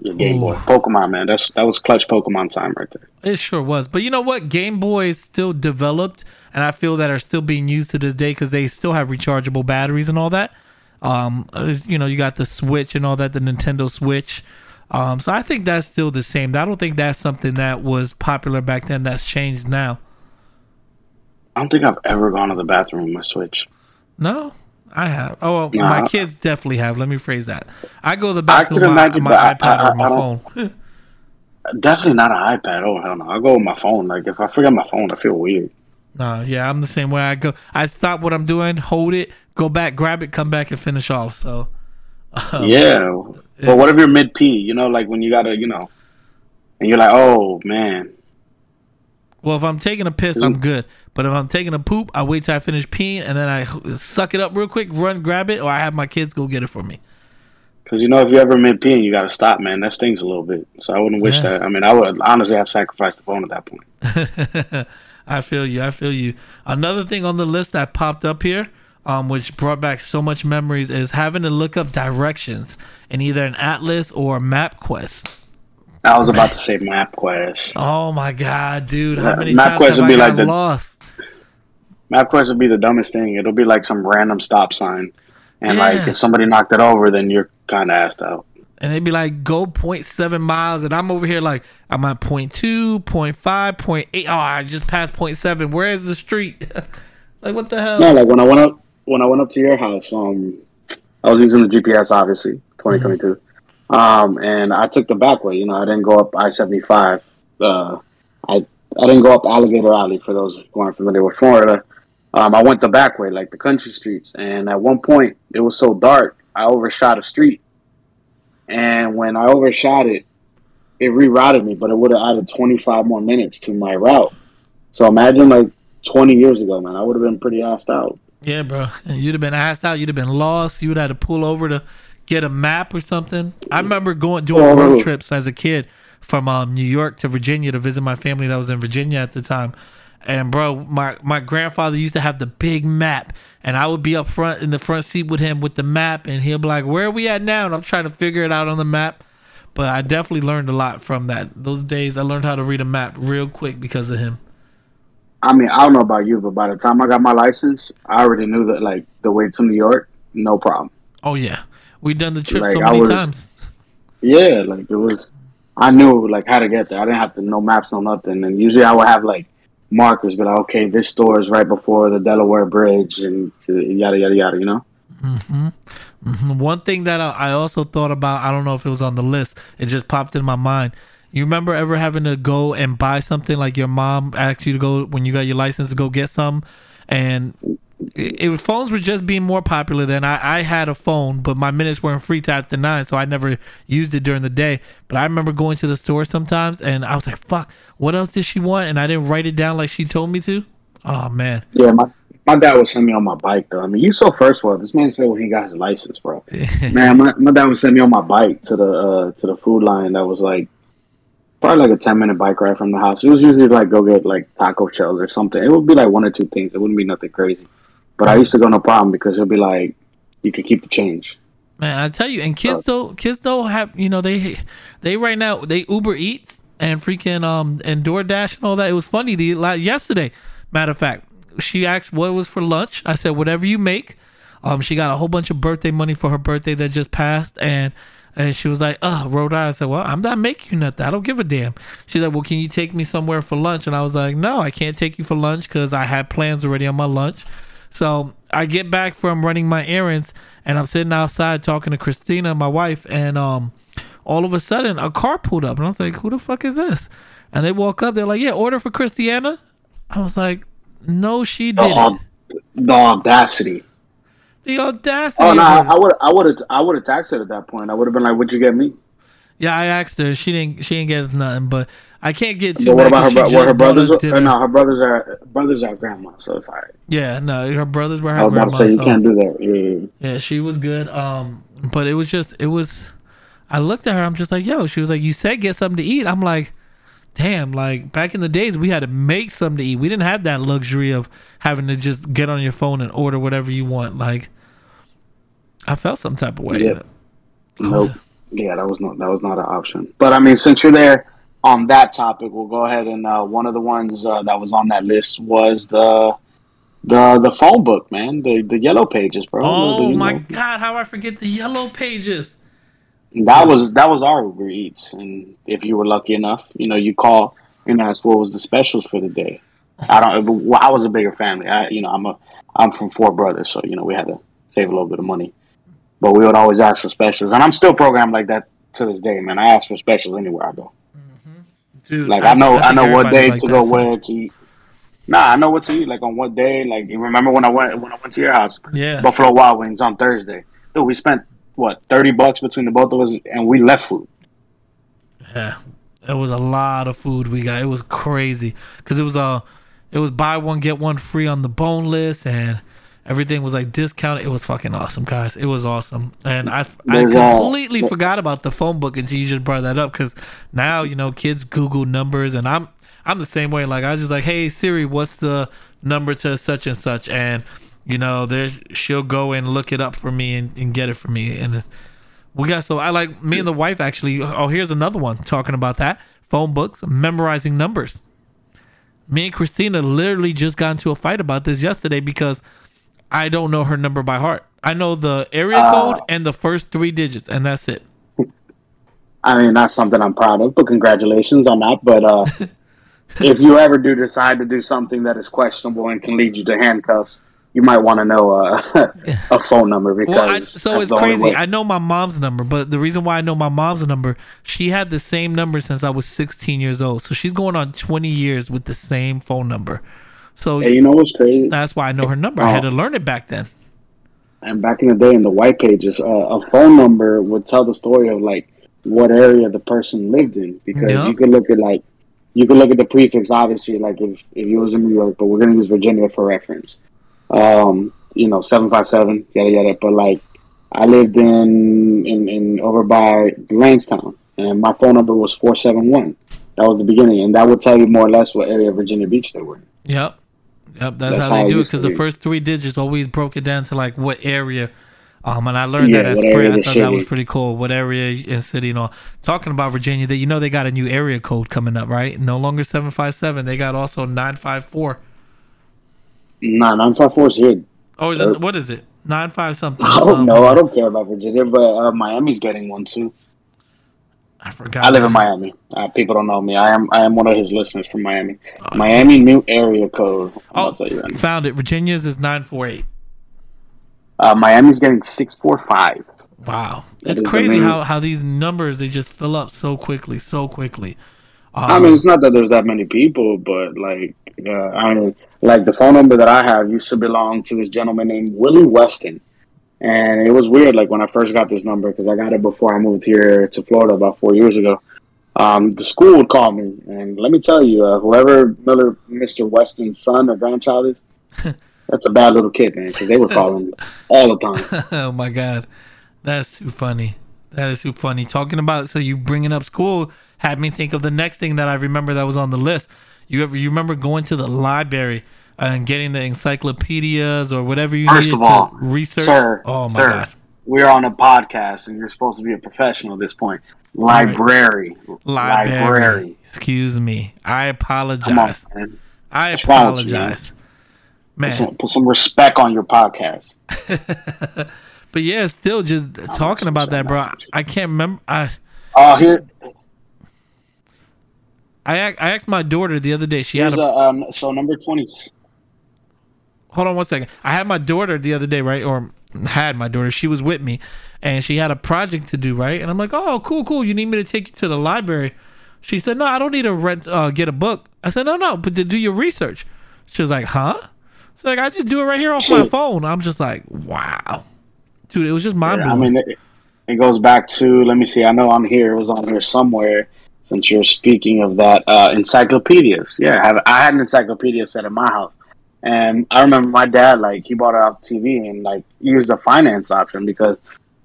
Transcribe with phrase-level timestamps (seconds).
[0.00, 0.40] your Game Ooh.
[0.40, 1.26] Boy, Pokemon, man.
[1.26, 3.08] That's that was clutch Pokemon time right there.
[3.22, 3.88] It sure was.
[3.88, 4.48] But you know what?
[4.48, 8.30] Game Boys still developed, and I feel that are still being used to this day
[8.32, 10.52] because they still have rechargeable batteries and all that.
[11.02, 11.48] Um,
[11.86, 14.44] you know, you got the Switch and all that, the Nintendo Switch.
[14.90, 16.54] Um, so I think that's still the same.
[16.54, 19.02] I don't think that's something that was popular back then.
[19.02, 19.98] That's changed now.
[21.56, 23.68] I don't think I've ever gone to the bathroom with my Switch.
[24.18, 24.52] No,
[24.92, 25.38] I have.
[25.40, 26.98] Oh, well, my kids definitely have.
[26.98, 27.66] Let me phrase that.
[28.02, 30.74] I go to the bathroom with my, imagine, my iPad I, I, or my phone.
[31.80, 32.82] definitely not an iPad.
[32.82, 33.28] Oh hell no!
[33.28, 34.08] I go with my phone.
[34.08, 35.70] Like if I forget my phone, I feel weird.
[36.18, 37.22] No, yeah, I'm the same way.
[37.22, 37.54] I go.
[37.72, 41.10] I stop what I'm doing, hold it, go back, grab it, come back, and finish
[41.10, 41.34] off.
[41.34, 41.68] So.
[42.50, 43.10] Um, yeah,
[43.60, 44.56] but what if you're mid pee?
[44.56, 45.90] You know, like when you gotta, you know,
[46.80, 48.14] and you're like, oh man.
[49.42, 50.84] Well, if I'm taking a piss, I'm good.
[51.14, 53.94] But if I'm taking a poop, I wait till I finish peeing and then I
[53.96, 56.62] suck it up real quick, run, grab it, or I have my kids go get
[56.62, 57.00] it for me.
[57.84, 59.80] Because you know, if you ever mid peeing, you got to stop, man.
[59.80, 60.66] That stings a little bit.
[60.78, 61.58] So I wouldn't wish yeah.
[61.58, 61.62] that.
[61.62, 64.86] I mean, I would honestly have sacrificed the phone at that point.
[65.26, 65.82] I feel you.
[65.82, 66.34] I feel you.
[66.64, 68.70] Another thing on the list that popped up here,
[69.04, 72.78] um, which brought back so much memories, is having to look up directions
[73.10, 75.41] in either an atlas or MapQuest.
[76.04, 77.74] I was about to say MapQuest.
[77.76, 79.18] Oh my god, dude!
[79.18, 81.02] How many MapQuest times have would be I like the, lost?
[82.12, 83.36] MapQuest would be the dumbest thing.
[83.36, 85.12] It'll be like some random stop sign,
[85.60, 85.84] and yeah.
[85.84, 88.46] like if somebody knocked it over, then you're kind of asked out.
[88.78, 90.82] And they'd be like, go 0.7 miles.
[90.82, 94.24] And I'm over here like, I'm at 0.2, 0.5, 0.8.
[94.26, 95.70] Oh, I just passed 0.7.
[95.70, 96.68] Where is the street?
[97.42, 98.00] like, what the hell?
[98.00, 100.58] No, like when I went up, when I went up to your house, um,
[101.22, 103.26] I was using the GPS, obviously, 2022.
[103.26, 103.51] Mm-hmm.
[103.92, 105.56] Um, and I took the back way.
[105.56, 107.22] You know, I didn't go up I 75.
[107.60, 107.98] Uh,
[108.48, 111.84] I, I didn't go up Alligator Alley for those who aren't familiar with Florida.
[112.34, 115.60] Um, I went the back way, like the country streets, and at one point it
[115.60, 117.60] was so dark, I overshot a street.
[118.68, 120.24] And when I overshot it,
[120.98, 124.32] it rerouted me, but it would have added 25 more minutes to my route.
[124.92, 125.70] So imagine like
[126.06, 128.18] 20 years ago, man, I would have been pretty assed out.
[128.40, 128.88] Yeah, bro.
[129.06, 129.98] You'd have been assed out.
[129.98, 130.80] You'd have been lost.
[130.80, 131.82] You would have had to pull over to
[132.32, 133.52] get a map or something.
[133.70, 134.74] I remember going doing oh.
[134.74, 135.86] road trips as a kid
[136.20, 139.32] from um, New York to Virginia to visit my family that was in Virginia at
[139.32, 139.74] the time.
[140.24, 144.16] And bro, my my grandfather used to have the big map, and I would be
[144.16, 146.86] up front in the front seat with him with the map, and he'll be like,
[146.86, 149.24] "Where are we at now?" And I'm trying to figure it out on the map.
[149.74, 151.50] But I definitely learned a lot from that.
[151.56, 154.38] Those days, I learned how to read a map real quick because of him.
[155.42, 157.90] I mean, I don't know about you, but by the time I got my license,
[158.06, 160.90] I already knew that like the way to New York, no problem.
[161.24, 161.64] Oh yeah,
[162.02, 163.60] we done the trip like, so many was, times.
[164.20, 165.26] Yeah, like it was.
[165.76, 167.00] I knew like how to get there.
[167.00, 168.44] I didn't have to know maps, no nothing.
[168.44, 169.46] And usually I would have like
[169.90, 174.34] markers, but like, okay, this store is right before the Delaware Bridge, and yada yada
[174.34, 174.58] yada.
[174.58, 174.84] You know.
[175.22, 175.68] Mm-hmm.
[176.24, 176.58] Mm-hmm.
[176.58, 179.22] One thing that I also thought about, I don't know if it was on the
[179.22, 180.94] list, it just popped in my mind.
[181.30, 184.78] You remember ever having to go and buy something like your mom asked you to
[184.78, 186.62] go when you got your license to go get some,
[187.08, 187.54] and
[188.14, 190.24] it, phones were just being more popular then.
[190.24, 193.24] I, I had a phone, but my minutes weren't free till after nine, so I
[193.24, 194.80] never used it during the day.
[195.08, 198.32] But I remember going to the store sometimes, and I was like, "Fuck, what else
[198.32, 200.64] did she want?" And I didn't write it down like she told me to.
[201.04, 201.64] Oh man.
[201.72, 202.04] Yeah, my
[202.46, 203.80] my dad would send me on my bike though.
[203.80, 204.80] I mean, you saw first one.
[204.80, 206.44] This man said when he got his license, bro.
[206.92, 209.56] man, my, my dad would send me on my bike to the uh, to the
[209.56, 210.68] Food Lion that was like
[211.60, 213.22] probably like a ten minute bike ride from the house.
[213.22, 215.62] It was usually like go get like taco shells or something.
[215.62, 216.74] It would be like one or two things.
[216.74, 217.66] It wouldn't be nothing crazy.
[218.22, 219.96] But I used to go no problem because he'll be like,
[220.42, 221.36] you could keep the change.
[221.78, 224.60] Man, I tell you, and kids don't kids don't have you know they
[225.00, 228.88] they right now they Uber Eats and freaking um and DoorDash and all that.
[228.88, 230.30] It was funny the like, yesterday.
[230.70, 233.02] Matter of fact, she asked what was for lunch.
[233.04, 234.16] I said whatever you make.
[234.62, 237.58] Um, she got a whole bunch of birthday money for her birthday that just passed,
[237.60, 237.92] and
[238.36, 241.04] and she was like, "Oh, Rhode Island." I said, "Well, I'm not making you nothing.
[241.04, 241.74] I don't give a damn."
[242.06, 244.60] She's like, "Well, can you take me somewhere for lunch?" And I was like, "No,
[244.60, 247.44] I can't take you for lunch because I had plans already on my lunch."
[247.92, 250.32] So I get back from running my errands,
[250.64, 253.72] and I'm sitting outside talking to Christina, my wife, and um,
[254.24, 256.64] all of a sudden a car pulled up, and I was like, "Who the fuck
[256.64, 257.08] is this?"
[257.52, 259.58] And they walk up, they're like, "Yeah, order for Christiana."
[260.10, 260.64] I was like,
[261.06, 262.20] "No, she didn't." aud-
[262.74, 263.84] the audacity.
[264.64, 265.42] The audacity.
[265.42, 265.62] Oh no.
[265.62, 267.90] I would, I would have, I would have texted at that point.
[267.90, 268.94] I would have been like, "What'd you get me?"
[269.58, 270.34] Yeah, I asked her.
[270.34, 270.84] She didn't.
[270.84, 271.68] She didn't get us nothing.
[271.68, 271.88] But
[272.24, 272.84] I can't get too.
[272.86, 273.50] But what about her?
[273.50, 274.10] bro- her brothers?
[274.10, 274.40] Or, dinner.
[274.40, 276.92] no, her brothers are brothers are grandma, so it's alright.
[277.08, 278.70] Yeah, no, her brothers were her I was about grandma.
[278.70, 280.10] to say you so- can't do that.
[280.20, 280.30] Yeah.
[280.32, 281.08] Yeah, she was good.
[281.08, 283.12] Um, but it was just it was.
[283.68, 284.22] I looked at her.
[284.22, 284.86] I'm just like, yo.
[284.86, 286.26] She was like, you said get something to eat.
[286.26, 286.72] I'm like,
[287.34, 287.72] damn.
[287.72, 289.96] Like back in the days, we had to make something to eat.
[289.96, 291.28] We didn't have that luxury of
[291.60, 294.16] having to just get on your phone and order whatever you want.
[294.18, 294.48] Like,
[295.88, 296.78] I felt some type of way.
[296.84, 297.06] Yep.
[297.80, 298.12] Nope.
[298.52, 300.12] Yeah, that was not that was not an option.
[300.18, 301.31] But I mean, since you're there
[301.64, 304.72] on that topic, we'll go ahead and uh, one of the ones uh, that was
[304.72, 306.34] on that list was the
[307.04, 308.42] the the phone book, man.
[308.42, 309.62] The the yellow pages, bro.
[309.64, 312.56] Oh The- my know, god, how I forget the yellow pages.
[313.34, 316.96] That was that was our Uber Eats, and if you were lucky enough, you know,
[316.96, 319.60] you call and ask what was the specials for the day.
[320.08, 320.64] I don't.
[320.64, 321.66] Well, I was a bigger family.
[321.66, 322.36] I, you know, I'm a
[322.76, 324.38] I'm from four brothers, so you know we had to
[324.74, 325.52] save a little bit of money.
[326.20, 329.20] But we would always ask for specials, and I'm still programmed like that to this
[329.20, 329.58] day, man.
[329.58, 330.92] I ask for specials anywhere I go.
[332.08, 334.52] Dude, Like I know, I, know what day like to go where to eat.
[335.28, 336.08] Nah, I know what to eat.
[336.08, 336.84] Like on what day.
[336.84, 339.20] Like you remember when I went when I went to your house, Yeah.
[339.20, 340.64] Buffalo Wild Wings on Thursday.
[340.94, 341.42] Dude, we spent
[341.74, 344.26] what thirty bucks between the both of us, and we left food.
[345.54, 345.78] Yeah,
[346.28, 347.80] it was a lot of food we got.
[347.80, 349.60] It was crazy because it was uh,
[350.10, 352.80] it was buy one get one free on the boneless, and
[353.26, 354.44] everything was like discounted.
[354.44, 355.56] It was fucking awesome, guys.
[355.56, 359.38] It was awesome, and I I There's, uh, completely forgot about the phone book until
[359.38, 360.34] you just brought that up because
[360.72, 362.88] now you know kids Google numbers, and I'm
[363.24, 363.84] I'm the same way.
[363.84, 365.68] Like I just like, hey Siri, what's the
[366.02, 367.62] number to such and such, and
[368.04, 371.14] you know, there she'll go and look it up for me and, and get it
[371.14, 371.88] for me, and it's
[372.54, 374.42] we got so I like me and the wife actually.
[374.42, 378.20] Oh, here's another one talking about that phone books, memorizing numbers.
[379.28, 382.60] Me and Christina literally just got into a fight about this yesterday because
[383.32, 384.64] I don't know her number by heart.
[384.84, 385.90] I know the area Uh.
[385.92, 388.02] code and the first three digits, and that's it.
[389.44, 391.98] I mean, that's something I'm proud of, but congratulations on that.
[392.02, 392.44] But uh,
[393.40, 396.64] if you ever do decide to do something that is questionable and can lead you
[396.66, 397.40] to handcuffs,
[397.72, 398.82] you might want to know uh,
[399.50, 401.56] a phone number because Well, I, so it's crazy.
[401.56, 404.90] I know my mom's number, but the reason why I know my mom's number, she
[404.90, 407.22] had the same number since I was 16 years old.
[407.22, 410.02] So she's going on 20 years with the same phone number.
[410.56, 411.68] So Hey, you know what's crazy?
[411.68, 412.62] that's why I know her number.
[412.62, 413.66] I had to learn it back then.
[414.62, 417.84] And back in the day, in the white pages, uh, a phone number would tell
[417.84, 418.68] the story of like
[419.02, 421.26] what area the person lived in because Yeah.
[421.26, 422.02] you could look at like
[422.54, 423.50] you could look at the prefix.
[423.50, 426.44] Obviously, like if if you was in New York, but we're gonna use Virginia for
[426.44, 426.96] reference.
[427.50, 429.94] Um, you know, seven five seven, yada yada.
[430.00, 430.40] But like,
[430.92, 436.08] I lived in in, in over by Landstown, and my phone number was four seven
[436.10, 436.36] one.
[436.76, 438.96] That was the beginning, and that would tell you more or less what area of
[438.96, 439.86] Virginia Beach they were in.
[440.04, 440.38] Yep.
[441.00, 441.14] Yep.
[441.18, 443.64] That's, That's how how they do it because the first three digits always broke it
[443.64, 444.90] down to like what area.
[445.44, 447.44] Um, and I learned that Yeah, as what pretty, I thought the that was pretty
[447.44, 447.76] cool.
[447.76, 449.12] What area and city and all.
[449.42, 452.38] Talking about Virginia, that you know they got a new area code coming up, right?
[452.38, 453.66] No longer seven five seven.
[453.66, 455.18] They got also nine five four.
[456.60, 457.82] Nah, nine five four is here.
[458.18, 459.04] Oh, is it, what is it?
[459.24, 460.06] Nine five something.
[460.06, 460.64] I don't Um, know.
[460.64, 463.32] I don't care about Virginia, but uh, Miami's getting one too.
[464.64, 465.04] I forgot.
[465.04, 465.74] I live in Miami.
[465.92, 466.76] Uh, people don't know me.
[466.76, 468.58] I am I am one of his listeners from Miami.
[468.94, 470.52] Miami new area code.
[470.74, 471.74] Oh, tell you right found it.
[471.74, 473.04] Virginia's is nine four eight.
[474.38, 476.24] Uh, Miami's getting six four five.
[476.64, 480.68] Wow, That it's crazy how how these numbers they just fill up so quickly, so
[480.68, 481.16] quickly.
[481.74, 485.34] Um, I mean, it's not that there's that many people, but like, uh, I mean,
[485.60, 488.84] like the phone number that I have used to belong to this gentleman named Willie
[488.86, 489.40] Weston,
[490.02, 490.96] and it was weird.
[490.96, 493.68] Like when I first got this number because I got it before I moved here
[493.68, 495.00] to Florida about four years ago.
[495.54, 499.68] Um, the school would call me, and let me tell you, uh, whoever Miller, Mr.
[499.68, 501.20] Weston's son or grandchild is,
[502.08, 503.08] that's a bad little kid, man.
[503.08, 503.92] Because they were calling me
[504.28, 505.04] all the time.
[505.12, 505.86] oh my god,
[506.42, 507.36] that's too funny.
[507.70, 508.44] That is too funny.
[508.44, 511.88] Talking about so you bringing up school had me think of the next thing that
[511.88, 513.08] I remember that was on the list.
[513.46, 515.44] You ever you remember going to the library
[515.82, 519.44] and getting the encyclopedias or whatever you First need of all, to research.
[519.44, 520.48] sir, oh my sir, god,
[520.86, 523.80] we're on a podcast, and you're supposed to be a professional at this point.
[524.14, 524.46] right.
[524.46, 526.56] Library, library.
[526.64, 527.54] Excuse me.
[527.64, 527.86] I
[528.40, 528.86] Come on, apologize.
[529.50, 530.08] I What's wrong man?
[530.08, 531.72] apologize, Put man.
[531.72, 533.74] some, put some respect on your podcast.
[535.32, 537.46] but yeah, still just talking about that, bro.
[537.72, 538.40] I can't remember.
[538.48, 538.70] I
[539.14, 539.64] Oh, here,
[542.06, 543.62] I I asked my daughter the other day.
[543.62, 544.44] She had a a um.
[544.50, 545.26] So number twenty.
[546.92, 547.48] Hold on one second.
[547.64, 549.02] I had my daughter the other day, right?
[549.02, 549.30] Or
[549.66, 550.30] had my daughter.
[550.30, 551.00] She was with me,
[551.42, 553.00] and she had a project to do, right?
[553.00, 554.04] And I'm like, oh, cool, cool.
[554.04, 555.54] You need me to take you to the library?
[556.00, 558.08] She said, no, I don't need to rent, uh, get a book.
[558.24, 559.86] I said, no, no, but to do your research.
[560.26, 561.00] She was like, huh?
[561.56, 563.24] So like, I just do it right here off my phone.
[563.24, 564.64] I'm just like, wow,
[565.28, 566.58] dude, it was just mind I mean, it,
[567.06, 568.04] it goes back to.
[568.04, 568.44] Let me see.
[568.44, 569.14] I know I'm here.
[569.14, 570.28] It was on here somewhere.
[570.64, 573.36] Since you're speaking of that, uh, encyclopedias.
[573.40, 575.54] Yeah, I, have, I had an encyclopedia set in my house,
[576.02, 579.56] and I remember my dad like he bought it off TV and like used a
[579.56, 580.76] finance option because,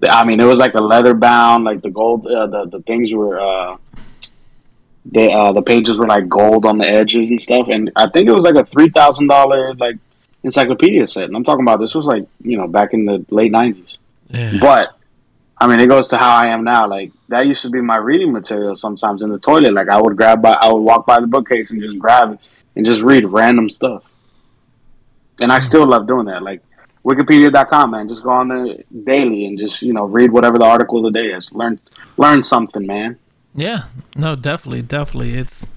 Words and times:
I 0.08 0.24
mean, 0.24 0.40
it 0.40 0.44
was 0.44 0.58
like 0.58 0.74
a 0.74 0.82
leather 0.82 1.14
bound, 1.14 1.64
like 1.64 1.82
the 1.82 1.90
gold, 1.90 2.26
uh, 2.26 2.46
the 2.46 2.66
the 2.66 2.82
things 2.82 3.12
were. 3.12 3.40
Uh, 3.40 3.76
they, 5.10 5.32
uh, 5.32 5.52
the 5.52 5.62
pages 5.62 5.98
were 5.98 6.06
like 6.06 6.28
gold 6.28 6.66
on 6.66 6.76
the 6.76 6.86
edges 6.86 7.30
and 7.30 7.40
stuff, 7.40 7.68
and 7.68 7.90
I 7.96 8.10
think 8.10 8.28
it 8.28 8.32
was 8.32 8.44
like 8.44 8.56
a 8.56 8.64
three 8.66 8.90
thousand 8.90 9.28
dollar 9.28 9.74
like 9.74 9.96
encyclopedia 10.42 11.06
set. 11.08 11.24
And 11.24 11.36
I'm 11.36 11.44
talking 11.44 11.64
about 11.64 11.80
this 11.80 11.94
was 11.94 12.04
like 12.04 12.26
you 12.42 12.58
know 12.58 12.68
back 12.68 12.92
in 12.92 13.06
the 13.06 13.24
late 13.30 13.50
nineties. 13.50 13.96
yeah. 14.28 14.58
But 14.60 14.98
I 15.60 15.66
mean, 15.66 15.80
it 15.80 15.88
goes 15.88 16.08
to 16.08 16.18
how 16.18 16.36
I 16.36 16.48
am 16.48 16.62
now. 16.62 16.88
Like 16.88 17.12
that 17.28 17.46
used 17.46 17.62
to 17.62 17.70
be 17.70 17.80
my 17.80 17.98
reading 17.98 18.32
material. 18.32 18.76
Sometimes 18.76 19.22
in 19.22 19.30
the 19.30 19.38
toilet, 19.38 19.72
like 19.72 19.88
I 19.88 20.00
would 20.00 20.16
grab 20.16 20.42
by, 20.42 20.52
I 20.52 20.72
would 20.72 20.80
walk 20.80 21.06
by 21.06 21.20
the 21.20 21.26
bookcase 21.26 21.70
and 21.70 21.80
just 21.80 21.98
grab 21.98 22.34
it 22.34 22.38
and 22.76 22.86
just 22.86 23.00
read 23.00 23.24
random 23.24 23.70
stuff. 23.70 24.04
And 25.40 25.52
I 25.52 25.58
still 25.60 25.86
love 25.86 26.06
doing 26.06 26.26
that. 26.26 26.42
Like 26.42 26.62
Wikipedia.com, 27.04 27.92
man, 27.92 28.08
just 28.08 28.22
go 28.22 28.30
on 28.30 28.48
there 28.48 28.76
daily 29.04 29.46
and 29.46 29.58
just 29.58 29.82
you 29.82 29.92
know 29.92 30.04
read 30.04 30.32
whatever 30.32 30.58
the 30.58 30.64
article 30.64 31.04
of 31.04 31.12
the 31.12 31.18
day 31.18 31.28
is. 31.28 31.52
Learn 31.52 31.80
learn 32.16 32.42
something, 32.42 32.86
man. 32.86 33.18
Yeah, 33.54 33.84
no, 34.14 34.36
definitely, 34.36 34.82
definitely. 34.82 35.34
It's 35.34 35.70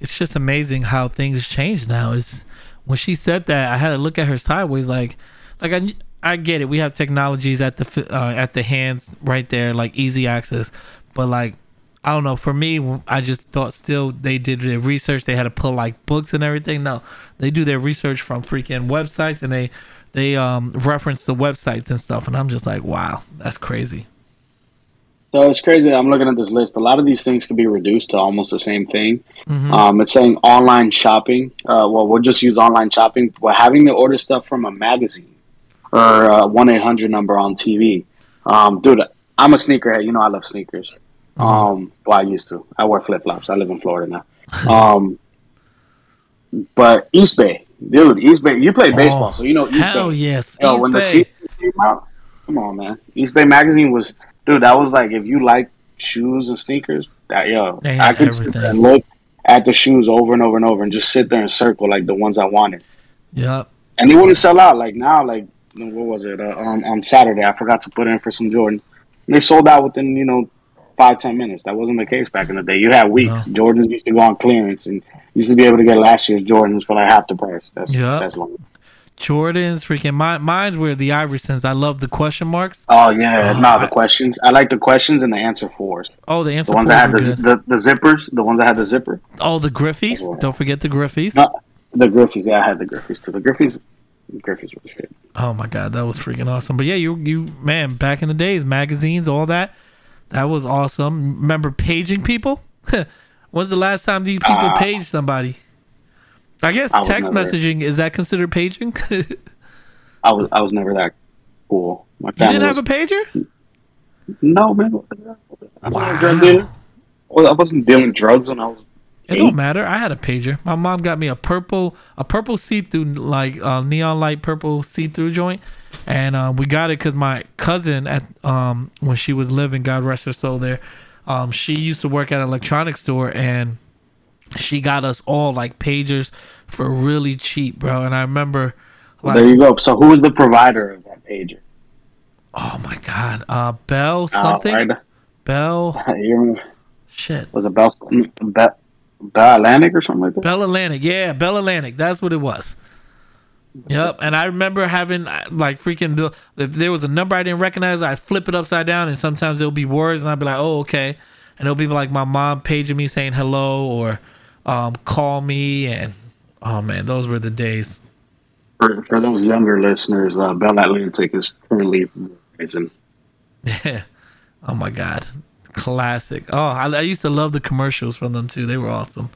it's 0.00 0.16
just 0.16 0.34
amazing 0.34 0.82
how 0.84 1.08
things 1.08 1.46
change 1.46 1.86
now. 1.88 2.12
It's 2.12 2.44
when 2.84 2.96
she 2.96 3.14
said 3.14 3.46
that, 3.46 3.72
I 3.72 3.76
had 3.76 3.90
to 3.90 3.98
look 3.98 4.18
at 4.18 4.26
her 4.26 4.38
sideways, 4.38 4.86
like, 4.86 5.16
like 5.60 5.72
I 5.72 5.88
I 6.22 6.36
get 6.36 6.60
it. 6.60 6.68
We 6.68 6.78
have 6.78 6.94
technologies 6.94 7.60
at 7.60 7.76
the 7.76 8.14
uh, 8.14 8.32
at 8.32 8.54
the 8.54 8.62
hands 8.62 9.14
right 9.22 9.48
there, 9.48 9.74
like 9.74 9.96
easy 9.96 10.26
access, 10.26 10.70
but 11.14 11.26
like. 11.26 11.54
I 12.02 12.12
don't 12.12 12.24
know. 12.24 12.36
For 12.36 12.54
me, 12.54 13.00
I 13.06 13.20
just 13.20 13.42
thought 13.48 13.74
still 13.74 14.10
they 14.12 14.38
did 14.38 14.60
their 14.62 14.78
research. 14.78 15.24
They 15.24 15.36
had 15.36 15.42
to 15.42 15.50
pull 15.50 15.72
like 15.72 16.06
books 16.06 16.32
and 16.32 16.42
everything. 16.42 16.82
No, 16.82 17.02
they 17.38 17.50
do 17.50 17.64
their 17.64 17.78
research 17.78 18.22
from 18.22 18.42
freaking 18.42 18.88
websites 18.88 19.42
and 19.42 19.52
they 19.52 19.70
they 20.12 20.34
um 20.36 20.72
reference 20.72 21.24
the 21.24 21.34
websites 21.34 21.90
and 21.90 22.00
stuff. 22.00 22.26
And 22.26 22.36
I'm 22.36 22.48
just 22.48 22.66
like, 22.66 22.82
wow, 22.82 23.22
that's 23.38 23.58
crazy. 23.58 24.06
So 25.32 25.48
it's 25.48 25.60
crazy. 25.60 25.92
I'm 25.92 26.10
looking 26.10 26.26
at 26.26 26.36
this 26.36 26.50
list. 26.50 26.74
A 26.74 26.80
lot 26.80 26.98
of 26.98 27.04
these 27.06 27.22
things 27.22 27.46
can 27.46 27.54
be 27.54 27.66
reduced 27.66 28.10
to 28.10 28.16
almost 28.16 28.50
the 28.50 28.58
same 28.58 28.84
thing. 28.86 29.22
Mhm. 29.46 29.70
Um, 29.70 30.00
it's 30.00 30.10
saying 30.12 30.38
online 30.38 30.90
shopping. 30.90 31.52
Uh, 31.66 31.86
well, 31.88 32.08
we'll 32.08 32.22
just 32.22 32.42
use 32.42 32.58
online 32.58 32.90
shopping. 32.90 33.32
But 33.40 33.54
having 33.54 33.84
to 33.86 33.92
order 33.92 34.18
stuff 34.18 34.46
from 34.46 34.64
a 34.64 34.72
magazine 34.72 35.34
or 35.92 36.48
one 36.48 36.68
eight 36.70 36.82
hundred 36.82 37.10
number 37.10 37.38
on 37.38 37.54
TV. 37.56 38.04
Um, 38.46 38.80
dude, 38.80 39.02
I'm 39.36 39.52
a 39.52 39.56
sneakerhead. 39.56 40.04
You 40.04 40.12
know 40.12 40.22
I 40.22 40.28
love 40.28 40.44
sneakers. 40.44 40.94
Um, 41.40 41.92
well, 42.06 42.18
I 42.18 42.22
used 42.22 42.48
to. 42.48 42.66
I 42.76 42.84
wear 42.84 43.00
flip 43.00 43.22
flops. 43.22 43.48
I 43.48 43.54
live 43.54 43.70
in 43.70 43.80
Florida 43.80 44.10
now. 44.10 44.24
Um, 44.68 45.18
but 46.74 47.10
Eastbay, 47.12 47.64
dude, 47.88 48.16
Eastbay. 48.18 48.60
You 48.62 48.72
play 48.72 48.90
baseball, 48.90 49.24
Oh, 49.28 49.30
so 49.32 49.44
you 49.44 49.54
know 49.54 49.68
East 49.68 49.78
Hell 49.78 50.10
Bay. 50.10 50.16
yes, 50.16 50.56
Yo, 50.60 50.72
East 50.74 50.82
when 50.82 50.92
the 50.92 50.98
Bay. 50.98 51.04
season 51.12 51.26
came 51.60 51.72
out, 51.84 52.08
come 52.46 52.58
on, 52.58 52.76
man. 52.76 52.98
Eastbay 53.16 53.46
magazine 53.48 53.92
was, 53.92 54.14
dude. 54.46 54.62
That 54.62 54.76
was 54.78 54.92
like 54.92 55.12
if 55.12 55.24
you 55.24 55.44
like 55.44 55.70
shoes 55.96 56.48
and 56.48 56.58
sneakers, 56.58 57.08
that 57.28 57.48
yo, 57.48 57.80
I 57.84 58.12
could 58.12 58.34
sit 58.34 58.52
there 58.52 58.70
and 58.70 58.80
look 58.80 59.04
at 59.44 59.64
the 59.64 59.72
shoes 59.72 60.08
over 60.08 60.32
and 60.32 60.42
over 60.42 60.56
and 60.56 60.66
over 60.66 60.82
and 60.82 60.92
just 60.92 61.10
sit 61.12 61.28
there 61.28 61.40
and 61.40 61.50
circle 61.50 61.88
like 61.88 62.06
the 62.06 62.14
ones 62.14 62.36
I 62.38 62.46
wanted, 62.46 62.82
Yep. 63.34 63.68
and 63.98 64.10
they 64.10 64.14
wouldn't 64.16 64.36
sell 64.38 64.58
out. 64.58 64.76
Like 64.76 64.96
now, 64.96 65.24
like 65.24 65.46
what 65.76 66.06
was 66.06 66.24
it 66.24 66.40
uh, 66.40 66.56
on 66.56 66.82
on 66.84 67.00
Saturday? 67.02 67.44
I 67.44 67.52
forgot 67.56 67.80
to 67.82 67.90
put 67.90 68.08
in 68.08 68.18
for 68.18 68.32
some 68.32 68.50
Jordans. 68.50 68.82
And 69.28 69.36
they 69.36 69.40
sold 69.40 69.68
out 69.68 69.84
within 69.84 70.16
you 70.16 70.24
know 70.24 70.50
five 71.02 71.18
ten 71.18 71.34
minutes. 71.42 71.62
That 71.64 71.74
wasn't 71.76 71.98
the 71.98 72.06
case 72.06 72.28
back 72.36 72.48
in 72.50 72.56
the 72.56 72.62
day. 72.62 72.76
You 72.76 72.90
had 72.90 73.08
weeks. 73.10 73.40
Jordans 73.58 73.88
used 73.90 74.04
to 74.06 74.12
go 74.12 74.20
on 74.20 74.36
clearance 74.36 74.86
and 74.86 75.02
used 75.34 75.48
to 75.48 75.54
be 75.56 75.64
able 75.64 75.78
to 75.78 75.84
get 75.84 75.98
last 75.98 76.28
year's 76.28 76.42
Jordans 76.42 76.84
for 76.84 76.94
like 76.96 77.08
half 77.08 77.26
the 77.28 77.36
price. 77.36 77.70
That's 77.74 77.92
Yeah. 77.92 78.18
that's 78.20 78.36
long. 78.36 78.56
Jordans, 79.16 79.80
freaking 79.84 80.14
mine. 80.14 80.40
Mine's 80.40 80.78
were 80.78 80.94
the 80.94 81.10
Iversons. 81.10 81.62
I 81.64 81.72
love 81.72 82.00
the 82.00 82.08
question 82.08 82.48
marks. 82.48 82.86
Oh 82.88 83.10
yeah, 83.10 83.52
Oh, 83.54 83.60
no, 83.60 83.78
the 83.78 83.86
questions. 83.88 84.38
I 84.42 84.50
like 84.50 84.70
the 84.70 84.78
questions 84.78 85.22
and 85.22 85.30
the 85.32 85.36
answer 85.36 85.68
fours. 85.76 86.08
Oh, 86.26 86.42
the 86.42 86.52
answer 86.54 86.72
The 86.72 86.76
ones 86.76 86.88
that 86.88 87.00
had 87.10 87.12
the, 87.12 87.22
the 87.48 87.54
the 87.66 87.76
zippers, 87.76 88.30
the 88.32 88.42
ones 88.42 88.58
that 88.60 88.66
had 88.68 88.76
the 88.78 88.86
zipper, 88.86 89.20
Oh, 89.40 89.58
the 89.58 89.68
Griffeys. 89.68 90.18
Oh. 90.22 90.36
Don't 90.36 90.56
forget 90.56 90.80
the 90.80 90.88
Griffeys. 90.88 91.34
No. 91.36 91.60
the 91.92 92.06
Griffeys. 92.08 92.46
Yeah, 92.46 92.60
I 92.62 92.68
had 92.68 92.78
the 92.78 92.86
Griffeys 92.86 93.22
too. 93.22 93.30
The 93.32 93.40
Griffeys, 93.40 93.78
Griffeys 94.46 94.74
were 94.74 94.88
shit. 94.90 95.10
Oh 95.36 95.52
my 95.52 95.66
god, 95.66 95.92
that 95.92 96.06
was 96.06 96.16
freaking 96.18 96.48
awesome. 96.48 96.76
But 96.78 96.86
yeah, 96.86 96.94
you 96.94 97.16
you 97.16 97.48
man, 97.60 97.96
back 97.96 98.22
in 98.22 98.28
the 98.28 98.34
days, 98.34 98.64
magazines, 98.64 99.28
all 99.28 99.44
that, 99.46 99.74
that 100.30 100.44
was 100.44 100.64
awesome. 100.66 101.40
Remember 101.40 101.70
paging 101.70 102.22
people? 102.22 102.62
When's 103.50 103.68
the 103.68 103.76
last 103.76 104.04
time 104.04 104.24
these 104.24 104.38
people 104.38 104.56
Ah. 104.60 104.76
paged 104.78 105.06
somebody? 105.06 105.56
I 106.62 106.72
guess 106.72 106.92
I 106.92 107.02
text 107.02 107.32
never- 107.32 107.50
messaging 107.50 107.80
is 107.82 107.96
that 107.98 108.12
considered 108.12 108.50
paging? 108.52 108.94
I 110.24 110.32
was 110.32 110.48
I 110.52 110.60
was 110.60 110.72
never 110.72 110.92
that 110.94 111.14
cool. 111.68 112.06
My 112.20 112.30
family 112.32 112.58
didn't 112.58 112.68
have 112.68 112.78
a 112.78 112.82
pager? 112.82 113.46
no 114.42 114.74
man. 114.74 114.92
I'm 115.82 115.92
not 115.92 115.92
Wow. 115.92 116.16
a 116.16 116.20
drug 116.20 116.40
dealer. 116.42 116.68
Well, 117.28 117.48
I 117.48 117.52
wasn't 117.54 117.86
dealing 117.86 118.12
drugs 118.12 118.48
when 118.48 118.60
I 118.60 118.66
was. 118.66 118.88
It 119.30 119.36
eight. 119.36 119.38
don't 119.38 119.54
matter. 119.54 119.86
I 119.86 119.96
had 119.98 120.10
a 120.12 120.16
pager. 120.16 120.58
My 120.64 120.74
mom 120.74 121.00
got 121.02 121.18
me 121.18 121.28
a 121.28 121.36
purple, 121.36 121.96
a 122.18 122.24
purple 122.24 122.56
see-through, 122.58 123.04
like 123.04 123.60
uh, 123.62 123.80
neon 123.80 124.18
light 124.18 124.42
purple 124.42 124.82
see-through 124.82 125.30
joint, 125.30 125.62
and 126.06 126.34
um, 126.34 126.56
we 126.56 126.66
got 126.66 126.90
it 126.90 126.98
because 126.98 127.14
my 127.14 127.44
cousin 127.56 128.06
at 128.08 128.24
um 128.44 128.90
when 129.00 129.16
she 129.16 129.32
was 129.32 129.50
living, 129.52 129.82
God 129.82 130.02
rest 130.02 130.24
her 130.24 130.32
soul, 130.32 130.58
there, 130.58 130.80
um 131.26 131.52
she 131.52 131.74
used 131.74 132.00
to 132.00 132.08
work 132.08 132.32
at 132.32 132.40
an 132.40 132.48
electronics 132.48 133.00
store 133.00 133.30
and 133.34 133.78
she 134.56 134.80
got 134.80 135.04
us 135.04 135.22
all 135.26 135.52
like 135.52 135.78
pagers 135.78 136.32
for 136.66 136.90
really 136.90 137.36
cheap, 137.36 137.78
bro. 137.78 138.02
And 138.02 138.14
I 138.14 138.22
remember, 138.22 138.74
like, 139.22 139.36
there 139.36 139.46
you 139.48 139.56
go. 139.56 139.76
So 139.76 139.96
who 139.96 140.08
was 140.08 140.22
the 140.22 140.32
provider 140.32 140.90
of 140.90 141.04
that 141.04 141.24
pager? 141.24 141.60
oh 142.54 142.80
my 142.82 142.96
god, 142.96 143.44
uh, 143.48 143.72
Bell 143.86 144.24
Uh, 144.24 144.26
something, 144.26 144.74
right? 144.74 144.98
Bell, 145.44 146.04
shit. 147.06 147.52
was 147.52 147.64
it 147.64 147.74
Bell, 147.74 147.90
Bell, 148.42 148.76
Bell 149.20 149.56
Atlantic 149.56 149.94
or 149.94 150.02
something 150.02 150.22
like 150.22 150.34
that? 150.34 150.42
Bell 150.42 150.62
Atlantic, 150.62 151.02
yeah, 151.04 151.32
Bell 151.32 151.56
Atlantic. 151.56 151.96
That's 151.96 152.22
what 152.22 152.32
it 152.32 152.38
was. 152.38 152.76
Yep, 153.86 154.18
and 154.20 154.34
I 154.34 154.46
remember 154.46 154.86
having 154.88 155.28
uh, 155.28 155.44
like 155.52 155.78
freaking 155.78 156.16
the 156.16 156.34
if 156.56 156.72
there 156.72 156.90
was 156.90 157.04
a 157.04 157.08
number 157.08 157.36
I 157.36 157.44
didn't 157.44 157.60
recognize, 157.60 158.02
I'd 158.02 158.18
flip 158.18 158.48
it 158.48 158.54
upside 158.54 158.86
down, 158.86 159.08
and 159.08 159.16
sometimes 159.16 159.60
it'll 159.60 159.70
be 159.70 159.84
words, 159.84 160.22
and 160.22 160.30
I'd 160.30 160.40
be 160.40 160.46
like, 160.46 160.58
"Oh, 160.58 160.80
okay," 160.80 161.16
and 161.56 161.66
it'll 161.66 161.76
be 161.76 161.86
like 161.86 162.10
my 162.10 162.24
mom 162.24 162.62
paging 162.62 162.96
me 162.96 163.06
saying 163.06 163.34
hello 163.34 163.86
or 163.86 164.18
um, 164.66 164.96
call 165.04 165.40
me, 165.40 165.86
and 165.86 166.14
oh 166.62 166.82
man, 166.82 167.06
those 167.06 167.28
were 167.28 167.38
the 167.38 167.50
days. 167.50 168.00
For, 168.80 169.04
for 169.04 169.20
those 169.20 169.42
younger 169.42 169.80
listeners, 169.80 170.36
uh, 170.36 170.52
Bell 170.54 170.76
Atlantic 170.78 171.32
is 171.34 171.52
currently 171.68 172.10
Verizon. 172.58 172.90
Yeah. 173.64 174.02
Oh 174.62 174.74
my 174.74 174.90
god, 174.90 175.26
classic. 175.72 176.44
Oh, 176.52 176.58
I, 176.58 176.86
I 176.88 177.00
used 177.00 177.22
to 177.22 177.30
love 177.30 177.52
the 177.52 177.60
commercials 177.60 178.16
from 178.16 178.32
them 178.32 178.48
too. 178.48 178.66
They 178.66 178.76
were 178.76 178.88
awesome, 178.88 179.30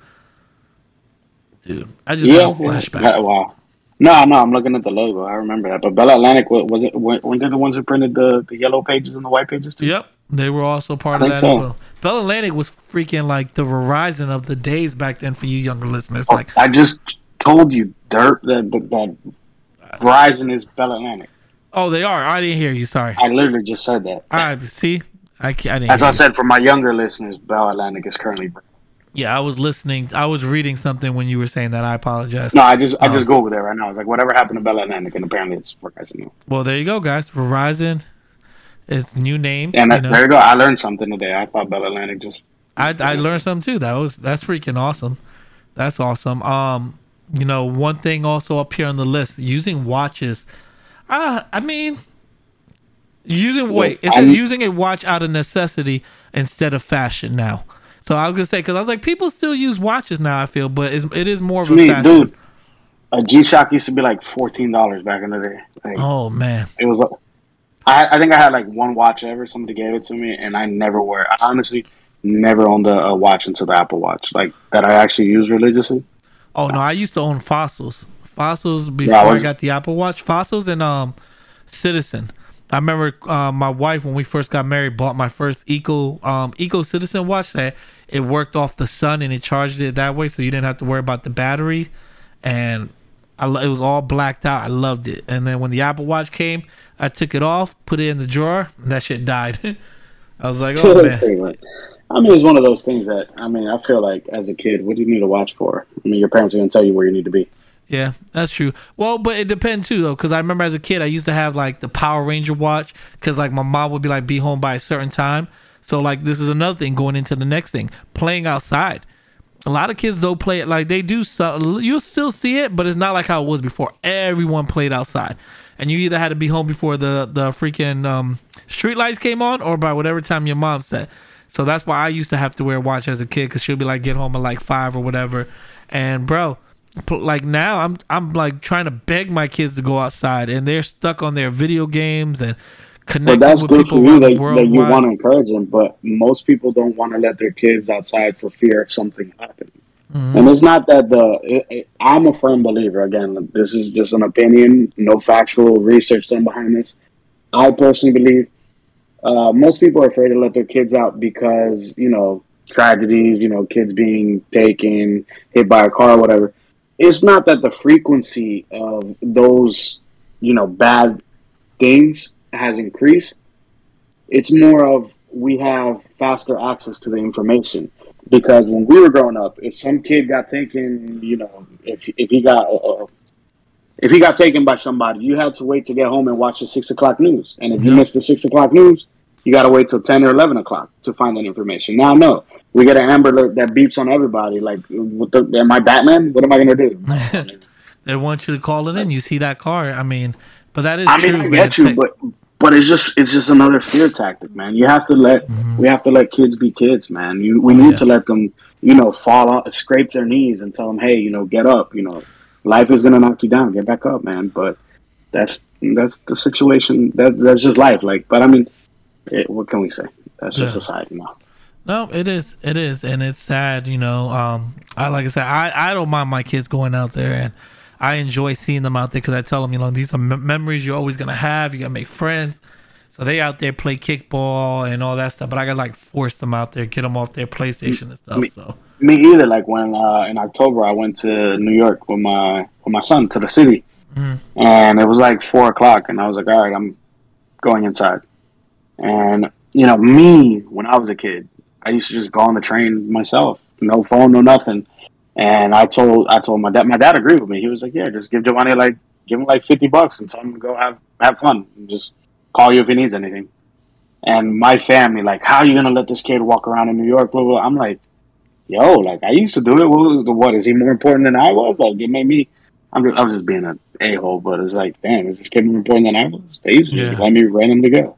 dude. 1.62 1.88
I 2.07 2.14
just 2.16 2.27
Yeah, 2.27 2.38
got 2.38 2.61
a 2.61 2.62
yeah. 2.62 2.68
flashback. 2.81 3.03
Yeah, 3.03 3.18
wow. 3.18 3.55
No, 4.01 4.25
no, 4.25 4.37
I'm 4.42 4.53
looking 4.53 4.75
at 4.75 4.83
the 4.83 4.90
logo. 4.90 5.23
I 5.25 5.35
remember 5.35 5.68
that. 5.70 5.81
But 5.83 5.94
Bell 5.94 6.11
Atlantic 6.11 6.51
wa- 6.51 6.64
was 6.64 6.83
it? 6.83 6.94
When, 6.94 7.20
when 7.20 7.38
did 7.38 7.53
the 7.53 7.57
ones 7.59 7.77
who 7.77 7.83
printed 7.83 8.14
the, 8.14 8.44
the 8.49 8.57
yellow 8.57 8.83
pages 8.83 9.14
and 9.14 9.25
the 9.25 9.29
white 9.29 9.49
pages? 9.49 9.75
Too? 9.77 9.87
Yep, 9.87 10.07
they 10.31 10.51
were 10.51 10.62
also 10.64 10.97
part 10.97 11.23
I 11.23 11.27
of 11.27 11.31
think 11.31 11.40
that 11.40 11.44
as 11.47 11.53
so. 11.53 11.57
well. 11.57 11.77
Bell 12.01 12.18
Atlantic 12.20 12.53
was 12.55 12.70
freaking 12.70 13.27
like 13.27 13.55
the 13.55 13.64
Verizon 13.64 14.29
of 14.31 14.47
the 14.47 14.57
days 14.57 14.94
back 14.94 15.20
then 15.20 15.35
for 15.35 15.47
you 15.47 15.59
younger 15.59 15.87
listeners. 15.87 16.27
Oh, 16.29 16.35
Like, 16.35 16.55
I 16.57 16.68
just 16.68 17.01
told 17.38 17.73
you 17.73 17.94
dirt 18.11 18.42
that 18.42 18.70
that, 18.73 18.90
that 18.90 20.01
Verizon 20.01 20.53
is 20.53 20.64
Bell 20.64 20.92
Atlantic. 20.92 21.31
Oh, 21.73 21.88
they 21.90 22.03
are. 22.03 22.25
I 22.25 22.40
didn't 22.40 22.59
hear 22.59 22.73
you. 22.73 22.87
Sorry. 22.87 23.14
I 23.16 23.29
literally 23.29 23.62
just 23.64 23.85
said 23.85 24.05
that. 24.05 24.25
I 24.31 24.59
see. 24.64 25.03
I, 25.40 25.53
can't, 25.53 25.75
I 25.75 25.79
didn't. 25.81 25.90
As 25.92 26.03
I 26.03 26.09
you. 26.09 26.12
said, 26.12 26.35
for 26.37 26.44
my 26.44 26.59
younger 26.59 26.94
listeners, 26.94 27.38
Bell 27.38 27.68
Atlantic 27.70 28.07
is 28.07 28.16
currently. 28.16 28.53
Yeah, 29.12 29.37
I 29.37 29.40
was 29.40 29.59
listening. 29.59 30.11
I 30.14 30.27
was 30.27 30.44
reading 30.44 30.77
something 30.77 31.14
when 31.14 31.29
you 31.29 31.38
were 31.38 31.47
saying 31.47 31.70
that. 31.70 31.85
I 31.85 31.94
apologize. 31.94 32.53
No, 32.55 32.62
I 32.62 32.75
just 32.77 32.97
I 33.01 33.09
Oh. 33.09 33.12
just 33.12 33.27
googled 33.27 33.53
it 33.53 33.61
right 33.61 33.77
now. 33.77 33.87
I 33.87 33.88
was 33.88 33.97
like, 33.97 34.07
whatever 34.09 34.33
happened 34.35 34.59
to 34.59 34.62
Bell 34.64 34.79
Atlantic, 34.81 35.14
and 35.14 35.25
apparently 35.25 35.57
it's 35.57 35.75
Verizon. 35.83 36.18
now. 36.25 36.33
Well, 36.49 36.64
there 36.64 36.77
you 36.77 36.85
go, 36.85 36.99
guys. 36.99 37.31
Verizon, 37.31 38.03
its 38.88 39.14
new 39.14 39.38
name. 39.38 39.70
And 39.75 39.85
you 39.85 39.88
that, 39.90 40.03
know. 40.03 40.11
there 40.11 40.23
you 40.23 40.29
go. 40.29 40.37
I 40.37 40.55
learned 40.55 40.81
something 40.81 41.11
today. 41.11 41.33
I 41.35 41.47
thought 41.47 41.70
Bell 41.70 41.85
Atlantic 41.85 42.20
just. 42.23 42.42
I 42.77 42.94
I 42.99 43.14
learned 43.14 43.42
something 43.42 43.75
too. 43.75 43.79
That 43.79 43.92
was 43.92 44.16
that's 44.16 44.42
freaking 44.42 44.77
awesome. 44.77 45.18
That's 45.77 46.01
awesome. 46.01 46.42
Um, 46.42 46.99
you 47.38 47.44
know, 47.44 47.64
one 47.64 47.99
thing 47.99 48.25
also 48.25 48.59
up 48.59 48.73
here 48.73 48.87
on 48.88 48.97
the 48.97 49.07
list, 49.07 49.38
using 49.38 49.85
watches. 49.85 50.44
Uh, 51.09 51.42
I 51.53 51.61
mean, 51.61 51.99
using 53.24 53.70
wait, 53.72 53.98
it 54.02 54.12
says 54.12 54.37
using 54.37 54.62
a 54.62 54.68
watch 54.68 55.04
out 55.04 55.22
of 55.22 55.30
necessity 55.30 56.02
instead 56.32 56.74
of 56.74 56.82
fashion 56.82 57.34
now. 57.37 57.64
So 58.00 58.16
I 58.16 58.26
was 58.28 58.37
gonna 58.37 58.46
say 58.46 58.58
because 58.58 58.76
I 58.76 58.78
was 58.80 58.88
like, 58.88 59.02
people 59.02 59.30
still 59.30 59.54
use 59.54 59.78
watches 59.78 60.20
now. 60.20 60.40
I 60.42 60.46
feel, 60.46 60.68
but 60.68 60.92
it's, 60.92 61.06
it 61.14 61.26
is 61.26 61.40
more 61.40 61.62
of 61.62 61.70
a 61.70 61.72
me, 61.72 61.88
fashion. 61.88 62.02
dude, 62.04 62.34
a 63.12 63.22
G 63.22 63.42
Shock 63.42 63.72
used 63.72 63.87
to 63.87 63.92
be 63.92 64.02
like 64.02 64.22
fourteen 64.22 64.70
dollars 64.72 65.02
back 65.02 65.22
in 65.22 65.30
the 65.30 65.40
day. 65.40 65.58
Like, 65.84 65.98
Oh 65.98 66.28
man, 66.30 66.66
It 66.78 66.87
was. 66.87 67.02
I 67.87 68.08
I 68.12 68.18
think 68.18 68.32
I 68.32 68.37
had 68.37 68.52
like 68.52 68.66
one 68.66 68.94
watch 68.94 69.24
ever. 69.24 69.46
Somebody 69.46 69.74
gave 69.74 69.94
it 69.94 70.02
to 70.04 70.14
me, 70.14 70.37
and 70.37 70.56
I 70.56 70.66
never 70.66 71.00
wear. 71.02 71.26
I 71.32 71.37
honestly 71.40 71.87
never 72.22 72.66
owned 72.68 72.87
a, 72.87 72.98
a 73.06 73.14
watch 73.14 73.46
until 73.46 73.66
the 73.66 73.76
Apple 73.78 74.00
Watch, 74.00 74.32
like 74.34 74.52
that 74.70 74.87
I 74.87 74.94
actually 74.94 75.26
use 75.28 75.50
religiously. 75.50 76.02
Oh 76.54 76.68
no, 76.68 76.78
I 76.80 76.92
used 76.92 77.14
to 77.14 77.20
own 77.20 77.40
fossils. 77.40 78.08
Fossils 78.24 78.90
before 78.90 79.14
I 79.14 79.22
I, 79.22 79.32
was- 79.32 79.42
got 79.42 79.58
the 79.58 79.70
Apple 79.70 79.96
Watch. 79.96 80.22
Fossils 80.22 80.66
and 80.68 80.82
um, 80.82 81.14
Citizen. 81.66 82.30
I 82.74 82.78
remember 82.78 83.14
uh, 83.30 83.52
my 83.52 83.70
wife 83.70 84.04
when 84.04 84.14
we 84.14 84.24
first 84.24 84.50
got 84.50 84.66
married 84.66 84.96
bought 84.96 85.14
my 85.14 85.28
first 85.28 85.62
Eco 85.66 86.18
um 86.24 86.52
Eco 86.58 86.82
Citizen 86.82 87.26
watch 87.26 87.52
that 87.52 87.76
it 88.08 88.20
worked 88.20 88.56
off 88.56 88.76
the 88.76 88.88
sun 88.88 89.22
and 89.22 89.32
it 89.32 89.42
charged 89.42 89.80
it 89.80 89.94
that 89.94 90.16
way, 90.16 90.28
so 90.28 90.42
you 90.42 90.50
didn't 90.50 90.64
have 90.64 90.78
to 90.78 90.84
worry 90.84 90.98
about 90.98 91.22
the 91.22 91.30
battery. 91.30 91.88
And 92.42 92.90
I 93.38 93.46
lo- 93.46 93.60
it 93.60 93.68
was 93.68 93.80
all 93.80 94.02
blacked 94.02 94.44
out. 94.44 94.64
I 94.64 94.66
loved 94.66 95.06
it. 95.06 95.24
And 95.28 95.46
then 95.46 95.60
when 95.60 95.70
the 95.70 95.82
Apple 95.82 96.04
Watch 96.04 96.32
came, 96.32 96.64
I 96.98 97.08
took 97.08 97.34
it 97.34 97.42
off, 97.42 97.74
put 97.87 98.00
it 98.00 98.08
in 98.08 98.18
the 98.18 98.26
drawer, 98.26 98.68
and 98.82 98.90
that 98.90 99.04
shit 99.04 99.24
died. 99.24 99.58
I 100.40 100.48
was 100.48 100.60
like, 100.60 100.76
oh 100.80 101.02
man. 101.02 101.56
I 102.10 102.20
mean, 102.20 102.32
it's 102.32 102.42
one 102.42 102.56
of 102.56 102.64
those 102.64 102.82
things 102.82 103.06
that 103.06 103.28
I 103.37 103.46
mean, 103.46 103.68
I 103.68 103.80
feel 103.82 104.00
like 104.00 104.28
as 104.28 104.48
a 104.48 104.54
kid, 104.54 104.84
what 104.84 104.96
do 104.96 105.02
you 105.02 105.08
need 105.08 105.22
a 105.22 105.28
watch 105.28 105.54
for? 105.54 105.87
I 106.04 106.08
mean, 106.08 106.18
your 106.18 106.28
parents 106.28 106.56
are 106.56 106.58
gonna 106.58 106.70
tell 106.70 106.84
you 106.84 106.92
where 106.92 107.06
you 107.06 107.12
need 107.12 107.24
to 107.24 107.30
be. 107.30 107.48
Yeah, 107.87 108.12
that's 108.33 108.51
true. 108.53 108.73
Well, 108.97 109.18
but 109.18 109.37
it 109.37 109.47
depends 109.47 109.88
too, 109.88 110.03
though, 110.03 110.16
because 110.16 110.33
I 110.33 110.38
remember 110.38 110.64
as 110.64 110.75
a 110.75 110.79
kid, 110.79 111.03
I 111.03 111.07
used 111.07 111.27
to 111.27 111.35
have 111.35 111.55
like 111.55 111.81
the 111.81 111.88
Power 111.88 112.25
Ranger 112.25 112.55
watch, 112.55 112.94
because 113.12 113.37
like 113.37 113.53
my 113.53 113.62
mom 113.62 113.92
would 113.92 114.03
be 114.03 114.09
like, 114.09 114.27
be 114.27 114.38
home 114.38 114.61
by 114.61 114.75
a 114.75 114.81
certain 114.81 115.11
time. 115.11 115.49
So 115.81 116.01
like, 116.01 116.25
this 116.25 116.40
is 116.40 116.49
another 116.49 116.79
thing 116.79 116.94
going 116.94 117.14
into 117.14 117.37
the 117.37 117.44
next 117.44 117.70
thing, 117.70 117.90
playing 118.14 118.47
outside. 118.47 119.05
A 119.66 119.70
lot 119.70 119.90
of 119.90 119.97
kids 119.97 120.18
don't 120.18 120.40
play 120.40 120.61
it 120.61 120.68
like 120.68 120.88
they 120.88 121.03
do. 121.03 121.25
So 121.25 121.79
you'll 121.79 122.01
still 122.01 122.33
see 122.33 122.59
it, 122.59 122.75
but 122.75 122.87
it's 122.87 122.97
not 122.97 123.12
like 123.12 123.27
how 123.27 123.42
it 123.42 123.47
was 123.47 123.61
before. 123.61 123.92
Everyone 124.03 124.66
played 124.66 124.92
outside, 124.92 125.37
and 125.79 125.90
you 125.90 125.99
either 125.99 126.18
had 126.18 126.31
to 126.31 126.35
be 126.35 126.49
home 126.49 126.66
before 126.66 126.97
the 126.97 127.29
the 127.31 127.49
freaking 127.49 128.07
um, 128.07 128.38
street 128.66 128.97
lights 128.97 129.18
came 129.18 129.42
on, 129.42 129.61
or 129.62 129.77
by 129.77 129.92
whatever 129.92 130.20
time 130.20 130.47
your 130.47 130.57
mom 130.57 130.81
said. 130.81 131.09
So 131.49 131.64
that's 131.64 131.87
why 131.87 131.99
I 131.99 132.09
used 132.09 132.31
to 132.31 132.37
have 132.37 132.57
to 132.57 132.64
wear 132.64 132.79
a 132.79 132.81
watch 132.81 133.09
as 133.09 133.20
a 133.20 133.27
kid, 133.27 133.49
because 133.49 133.62
she'll 133.62 133.77
be 133.77 133.85
like, 133.85 134.03
get 134.03 134.16
home 134.16 134.35
at 134.37 134.42
like 134.42 134.61
five 134.61 134.97
or 134.97 135.01
whatever. 135.01 135.47
And 135.88 136.27
bro, 136.27 136.59
like 137.11 137.44
now 137.44 137.80
I'm 137.80 137.96
I'm 138.09 138.33
like 138.33 138.61
trying 138.61 138.85
to 138.85 138.90
beg 138.90 139.30
my 139.30 139.48
kids 139.48 139.76
to 139.76 139.83
go 139.83 139.98
outside, 139.98 140.48
and 140.48 140.66
they're 140.66 140.83
stuck 140.83 141.22
on 141.22 141.35
their 141.35 141.50
video 141.50 141.87
games 141.87 142.40
and 142.40 142.57
connecting 143.07 143.40
that's 143.40 143.62
with 143.62 143.70
good 143.70 143.87
for 143.88 143.96
people 143.96 144.04
you 144.04 144.20
that, 144.20 144.35
that 144.57 144.66
you 144.68 144.80
want 144.80 145.04
to 145.04 145.11
encourage 145.11 145.48
them. 145.48 145.64
But 145.64 145.96
most 146.02 146.46
people 146.46 146.72
don't 146.72 146.96
want 146.96 147.12
to 147.12 147.18
let 147.18 147.38
their 147.38 147.50
kids 147.50 147.90
outside 147.90 148.37
for 148.37 148.50
fear 148.50 148.83
of 148.83 148.92
something 148.92 149.33
happening. 149.38 149.72
Mm-hmm. 150.12 150.38
And 150.38 150.48
it's 150.48 150.62
not 150.62 150.87
that 150.87 151.09
the. 151.09 151.38
It, 151.42 151.66
it, 151.70 151.88
I'm 152.00 152.26
a 152.26 152.35
firm 152.35 152.62
believer. 152.62 153.02
Again, 153.02 153.50
this 153.52 153.74
is 153.74 153.90
just 153.90 154.12
an 154.12 154.22
opinion, 154.22 154.92
no 154.96 155.18
factual 155.18 155.80
research 155.80 156.28
done 156.28 156.44
behind 156.44 156.76
this. 156.76 156.96
I 157.52 157.70
personally 157.72 158.12
believe 158.12 158.50
uh, 159.24 159.52
most 159.52 159.80
people 159.80 160.04
are 160.04 160.09
afraid 160.09 160.28
to 160.28 160.38
let 160.38 160.54
their 160.54 160.64
kids 160.64 160.94
out 160.94 161.18
because 161.18 161.94
you 161.96 162.09
know 162.09 162.44
tragedies, 162.70 163.40
you 163.40 163.48
know, 163.48 163.66
kids 163.66 163.92
being 163.92 164.40
taken, 164.52 165.26
hit 165.50 165.68
by 165.68 165.85
a 165.85 165.90
car, 165.90 166.18
whatever. 166.18 166.54
It's 166.98 167.22
not 167.22 167.46
that 167.46 167.61
the 167.62 167.70
frequency 167.70 168.66
of 168.70 169.16
those, 169.20 170.00
you 170.40 170.54
know, 170.54 170.66
bad 170.66 171.22
things 171.80 172.33
has 172.52 172.78
increased. 172.78 173.35
It's 174.28 174.52
more 174.52 174.87
of 174.87 175.11
we 175.33 175.59
have 175.59 176.02
faster 176.18 176.59
access 176.59 177.00
to 177.00 177.11
the 177.11 177.16
information 177.16 177.90
because 178.28 178.70
when 178.70 178.87
we 178.87 179.00
were 179.00 179.11
growing 179.11 179.37
up, 179.37 179.59
if 179.61 179.76
some 179.76 180.02
kid 180.02 180.28
got 180.28 180.48
taken, 180.48 181.20
you 181.22 181.37
know, 181.37 181.66
if 181.85 182.09
if 182.16 182.30
he 182.30 182.40
got 182.40 182.62
uh, 182.62 183.07
if 183.98 184.11
he 184.11 184.18
got 184.18 184.37
taken 184.37 184.64
by 184.64 184.76
somebody, 184.76 185.20
you 185.20 185.37
had 185.37 185.54
to 185.57 185.64
wait 185.64 185.87
to 185.87 185.94
get 185.94 186.07
home 186.07 186.28
and 186.28 186.38
watch 186.38 186.61
the 186.61 186.66
six 186.66 186.90
o'clock 186.90 187.20
news. 187.20 187.57
And 187.61 187.72
if 187.72 187.83
you 187.83 187.92
missed 187.92 188.14
the 188.14 188.20
six 188.20 188.44
o'clock 188.44 188.72
news, 188.72 189.07
you 189.44 189.52
got 189.52 189.64
to 189.64 189.68
wait 189.68 189.88
till 189.88 190.00
ten 190.00 190.24
or 190.24 190.30
eleven 190.30 190.57
o'clock 190.57 190.90
to 191.02 191.12
find 191.12 191.37
that 191.37 191.44
information. 191.44 191.96
Now, 191.96 192.14
no, 192.14 192.44
we 192.74 192.84
get 192.84 192.98
an 192.98 193.08
Amber 193.08 193.30
Alert 193.30 193.54
that 193.54 193.70
beeps 193.70 193.96
on 193.98 194.12
everybody. 194.12 194.60
Like, 194.60 194.80
what 194.90 195.32
the, 195.32 195.48
am 195.58 195.72
I 195.72 195.80
Batman? 195.80 196.32
What 196.34 196.44
am 196.44 196.52
I 196.52 196.58
gonna 196.58 196.74
do? 196.76 197.58
They 198.04 198.16
want 198.16 198.46
you 198.46 198.54
to 198.54 198.60
call 198.60 198.87
it 198.90 198.96
in. 198.98 199.10
You 199.10 199.22
see 199.22 199.38
that 199.38 199.58
car. 199.58 199.90
I 199.90 200.02
mean, 200.02 200.34
but 200.74 200.82
that 200.82 200.98
is 200.98 201.06
I 201.08 201.16
mean, 201.16 201.32
true. 201.40 201.46
I 201.46 201.48
get 201.50 201.78
you, 201.78 201.94
but 201.94 202.10
but 202.58 202.74
it's 202.74 202.87
just 202.87 203.14
it's 203.16 203.32
just 203.32 203.48
another 203.48 203.80
fear 203.80 204.10
tactic, 204.10 204.54
man. 204.54 204.74
You 204.76 204.84
have 204.87 205.06
to 205.06 205.14
let 205.16 205.48
we 205.78 205.88
have 205.88 206.02
to 206.02 206.10
let 206.10 206.30
kids 206.30 206.54
be 206.54 206.70
kids, 206.70 207.08
man. 207.08 207.40
You 207.40 207.62
we 207.62 207.72
need 207.72 207.80
Mm-hmm. 207.82 207.90
Yeah. 207.92 207.96
to 207.96 208.04
let 208.04 208.26
them, 208.26 208.52
you 208.82 208.94
know, 208.94 209.10
fall 209.10 209.48
on, 209.54 209.72
scrape 209.72 210.10
their 210.12 210.26
knees 210.26 210.60
and 210.60 210.74
tell 210.74 210.87
them, 210.88 210.98
hey, 210.98 211.16
you 211.16 211.30
know, 211.30 211.46
get 211.46 211.64
up. 211.64 211.94
You 211.94 212.02
know, 212.02 212.22
life 212.64 212.90
is 212.90 213.02
gonna 213.02 213.18
knock 213.20 213.42
you 213.42 213.48
down. 213.48 213.72
Get 213.72 213.87
back 213.87 214.04
up, 214.04 214.22
man. 214.22 214.48
But 214.48 214.76
that's 215.30 215.62
that's 215.80 216.18
the 216.28 216.37
situation. 216.37 217.10
That 217.14 217.38
that's 217.38 217.62
just 217.62 217.78
life. 217.78 218.02
Like, 218.02 218.28
but 218.28 218.42
I 218.42 218.46
mean, 218.48 218.68
it, 219.32 219.48
what 219.48 219.68
can 219.70 219.80
we 219.80 219.88
say? 219.88 220.04
That's 220.40 220.56
just 220.56 220.74
society 220.74 221.14
now. 221.14 221.38
No, 221.87 222.09
it 222.12 222.29
is. 222.29 222.57
It 222.62 222.77
is, 222.77 223.05
and 223.05 223.23
it's 223.23 223.38
sad. 223.38 223.87
You 223.87 223.99
know, 223.99 224.31
um, 224.31 224.75
I 224.97 225.09
like 225.09 225.27
I 225.27 225.29
said, 225.29 225.42
I 225.44 225.90
I 225.90 225.94
don't 225.94 226.09
mind 226.09 226.29
my 226.31 226.42
kids 226.42 226.66
going 226.68 226.94
out 226.94 227.12
there, 227.12 227.35
and 227.35 227.53
I 228.01 228.14
enjoy 228.16 228.55
seeing 228.55 228.83
them 228.83 228.97
out 228.97 229.12
there 229.12 229.20
because 229.20 229.35
I 229.35 229.42
tell 229.42 229.61
them, 229.62 229.73
you 229.73 229.79
know, 229.79 229.90
these 229.90 230.12
are 230.14 230.18
mem- 230.18 230.47
memories 230.47 230.85
you're 230.87 230.97
always 230.97 231.16
gonna 231.16 231.35
have. 231.35 231.75
You 231.75 231.81
gotta 231.81 231.90
make 231.90 232.07
friends. 232.07 232.61
So 233.11 233.23
they 233.23 233.40
out 233.40 233.61
there 233.61 233.73
play 233.73 233.97
kickball 233.97 234.90
and 234.92 235.01
all 235.03 235.14
that 235.16 235.29
stuff, 235.35 235.49
but 235.51 235.59
I 235.59 235.66
gotta 235.66 235.79
like 235.79 235.94
force 235.94 236.35
them 236.35 236.53
out 236.55 236.73
there, 236.73 236.85
get 236.87 237.03
them 237.03 237.16
off 237.16 237.33
their 237.35 237.47
PlayStation 237.47 238.03
and 238.09 238.16
stuff. 238.16 238.38
Me- 238.38 238.49
So 238.49 238.75
Me 238.99 239.14
either. 239.33 239.47
Like 239.47 239.68
when 239.68 239.94
uh, 239.94 240.23
in 240.29 240.37
October 240.38 240.85
I 240.85 240.90
went 240.90 241.16
to 241.18 241.57
New 241.59 241.73
York 241.73 242.09
with 242.09 242.18
my 242.18 242.66
with 242.85 242.92
my 242.92 243.01
son 243.03 243.29
to 243.29 243.38
the 243.38 243.47
city, 243.49 243.85
Mhm. 244.16 244.38
and 244.57 244.99
it 245.01 245.07
was 245.07 245.18
like 245.18 245.42
four 245.42 245.68
o'clock, 245.68 246.09
and 246.09 246.18
I 246.20 246.27
was 246.29 246.37
like, 246.37 246.47
all 246.49 246.62
right, 246.64 246.75
I'm 246.75 246.97
going 247.61 247.85
inside. 247.85 248.20
And 248.99 249.51
you 249.73 249.87
know, 249.87 249.97
me 249.97 250.61
when 250.61 250.87
I 250.87 250.97
was 250.99 251.09
a 251.09 251.14
kid, 251.14 251.49
I 251.85 251.90
used 251.90 252.09
to 252.09 252.14
just 252.14 252.33
go 252.33 252.40
on 252.40 252.55
the 252.55 252.61
train 252.61 253.11
myself, 253.12 253.61
no 253.81 254.03
phone, 254.03 254.33
no 254.33 254.40
nothing. 254.40 254.87
And 255.37 255.75
I 255.75 255.87
told 255.87 256.29
I 256.29 256.38
told 256.40 256.61
my 256.61 256.70
dad. 256.70 256.87
My 256.87 256.97
dad 256.97 257.18
agreed 257.18 257.40
with 257.40 257.49
me. 257.51 257.61
He 257.61 257.66
was 257.68 257.83
like, 257.83 257.94
yeah, 257.94 258.09
just 258.09 258.31
give 258.31 258.44
Giovanni 258.44 258.75
like 258.75 258.97
give 259.27 259.40
him 259.40 259.47
like 259.47 259.64
fifty 259.64 259.87
bucks 259.88 260.20
and 260.20 260.31
tell 260.31 260.40
him 260.42 260.55
to 260.55 260.61
go 260.61 260.77
have 260.77 260.99
have 261.20 261.38
fun. 261.38 261.66
And 261.77 261.88
just 261.88 262.12
call 262.55 262.73
you 262.73 262.81
if 262.83 262.88
he 262.88 262.94
needs 262.94 263.14
anything. 263.14 263.49
And 264.23 264.59
my 264.59 264.79
family, 264.79 265.23
like, 265.23 265.42
how 265.42 265.59
are 265.59 265.66
you 265.66 265.75
gonna 265.75 265.90
let 265.90 266.09
this 266.09 266.23
kid 266.23 266.40
walk 266.40 266.66
around 266.68 266.88
in 266.88 266.97
New 266.97 267.07
York? 267.07 267.33
Blah, 267.33 267.42
blah. 267.42 267.59
I'm 267.61 267.75
like, 267.75 267.99
yo, 268.68 268.92
like 269.01 269.23
I 269.25 269.33
used 269.33 269.55
to 269.55 269.61
do 269.61 269.73
it. 269.83 269.87
What, 269.88 270.35
what 270.35 270.55
is 270.55 270.64
he 270.66 270.73
more 270.73 270.90
important 270.92 271.25
than 271.25 271.37
I 271.37 271.51
was? 271.53 271.79
Like 271.79 272.01
it 272.01 272.09
made 272.09 272.27
me. 272.27 272.49
I'm 272.92 273.03
just, 273.03 273.18
I 273.18 273.25
was 273.25 273.33
just 273.35 273.47
being 273.47 273.64
an 273.64 273.81
a 274.01 274.14
hole, 274.14 274.40
but 274.40 274.61
it's 274.61 274.73
like, 274.73 275.01
damn, 275.03 275.27
is 275.27 275.38
this 275.38 275.49
kid 275.49 275.66
more 275.66 275.79
important 275.79 276.07
than 276.07 276.16
I 276.16 276.29
was? 276.29 276.61
They 276.62 276.75
used 276.75 276.92
to 276.92 276.97
just 276.99 277.12
Yeah. 277.18 277.25
let 277.25 277.33
me 277.33 277.42
randomly 277.44 277.90
go. 277.90 278.16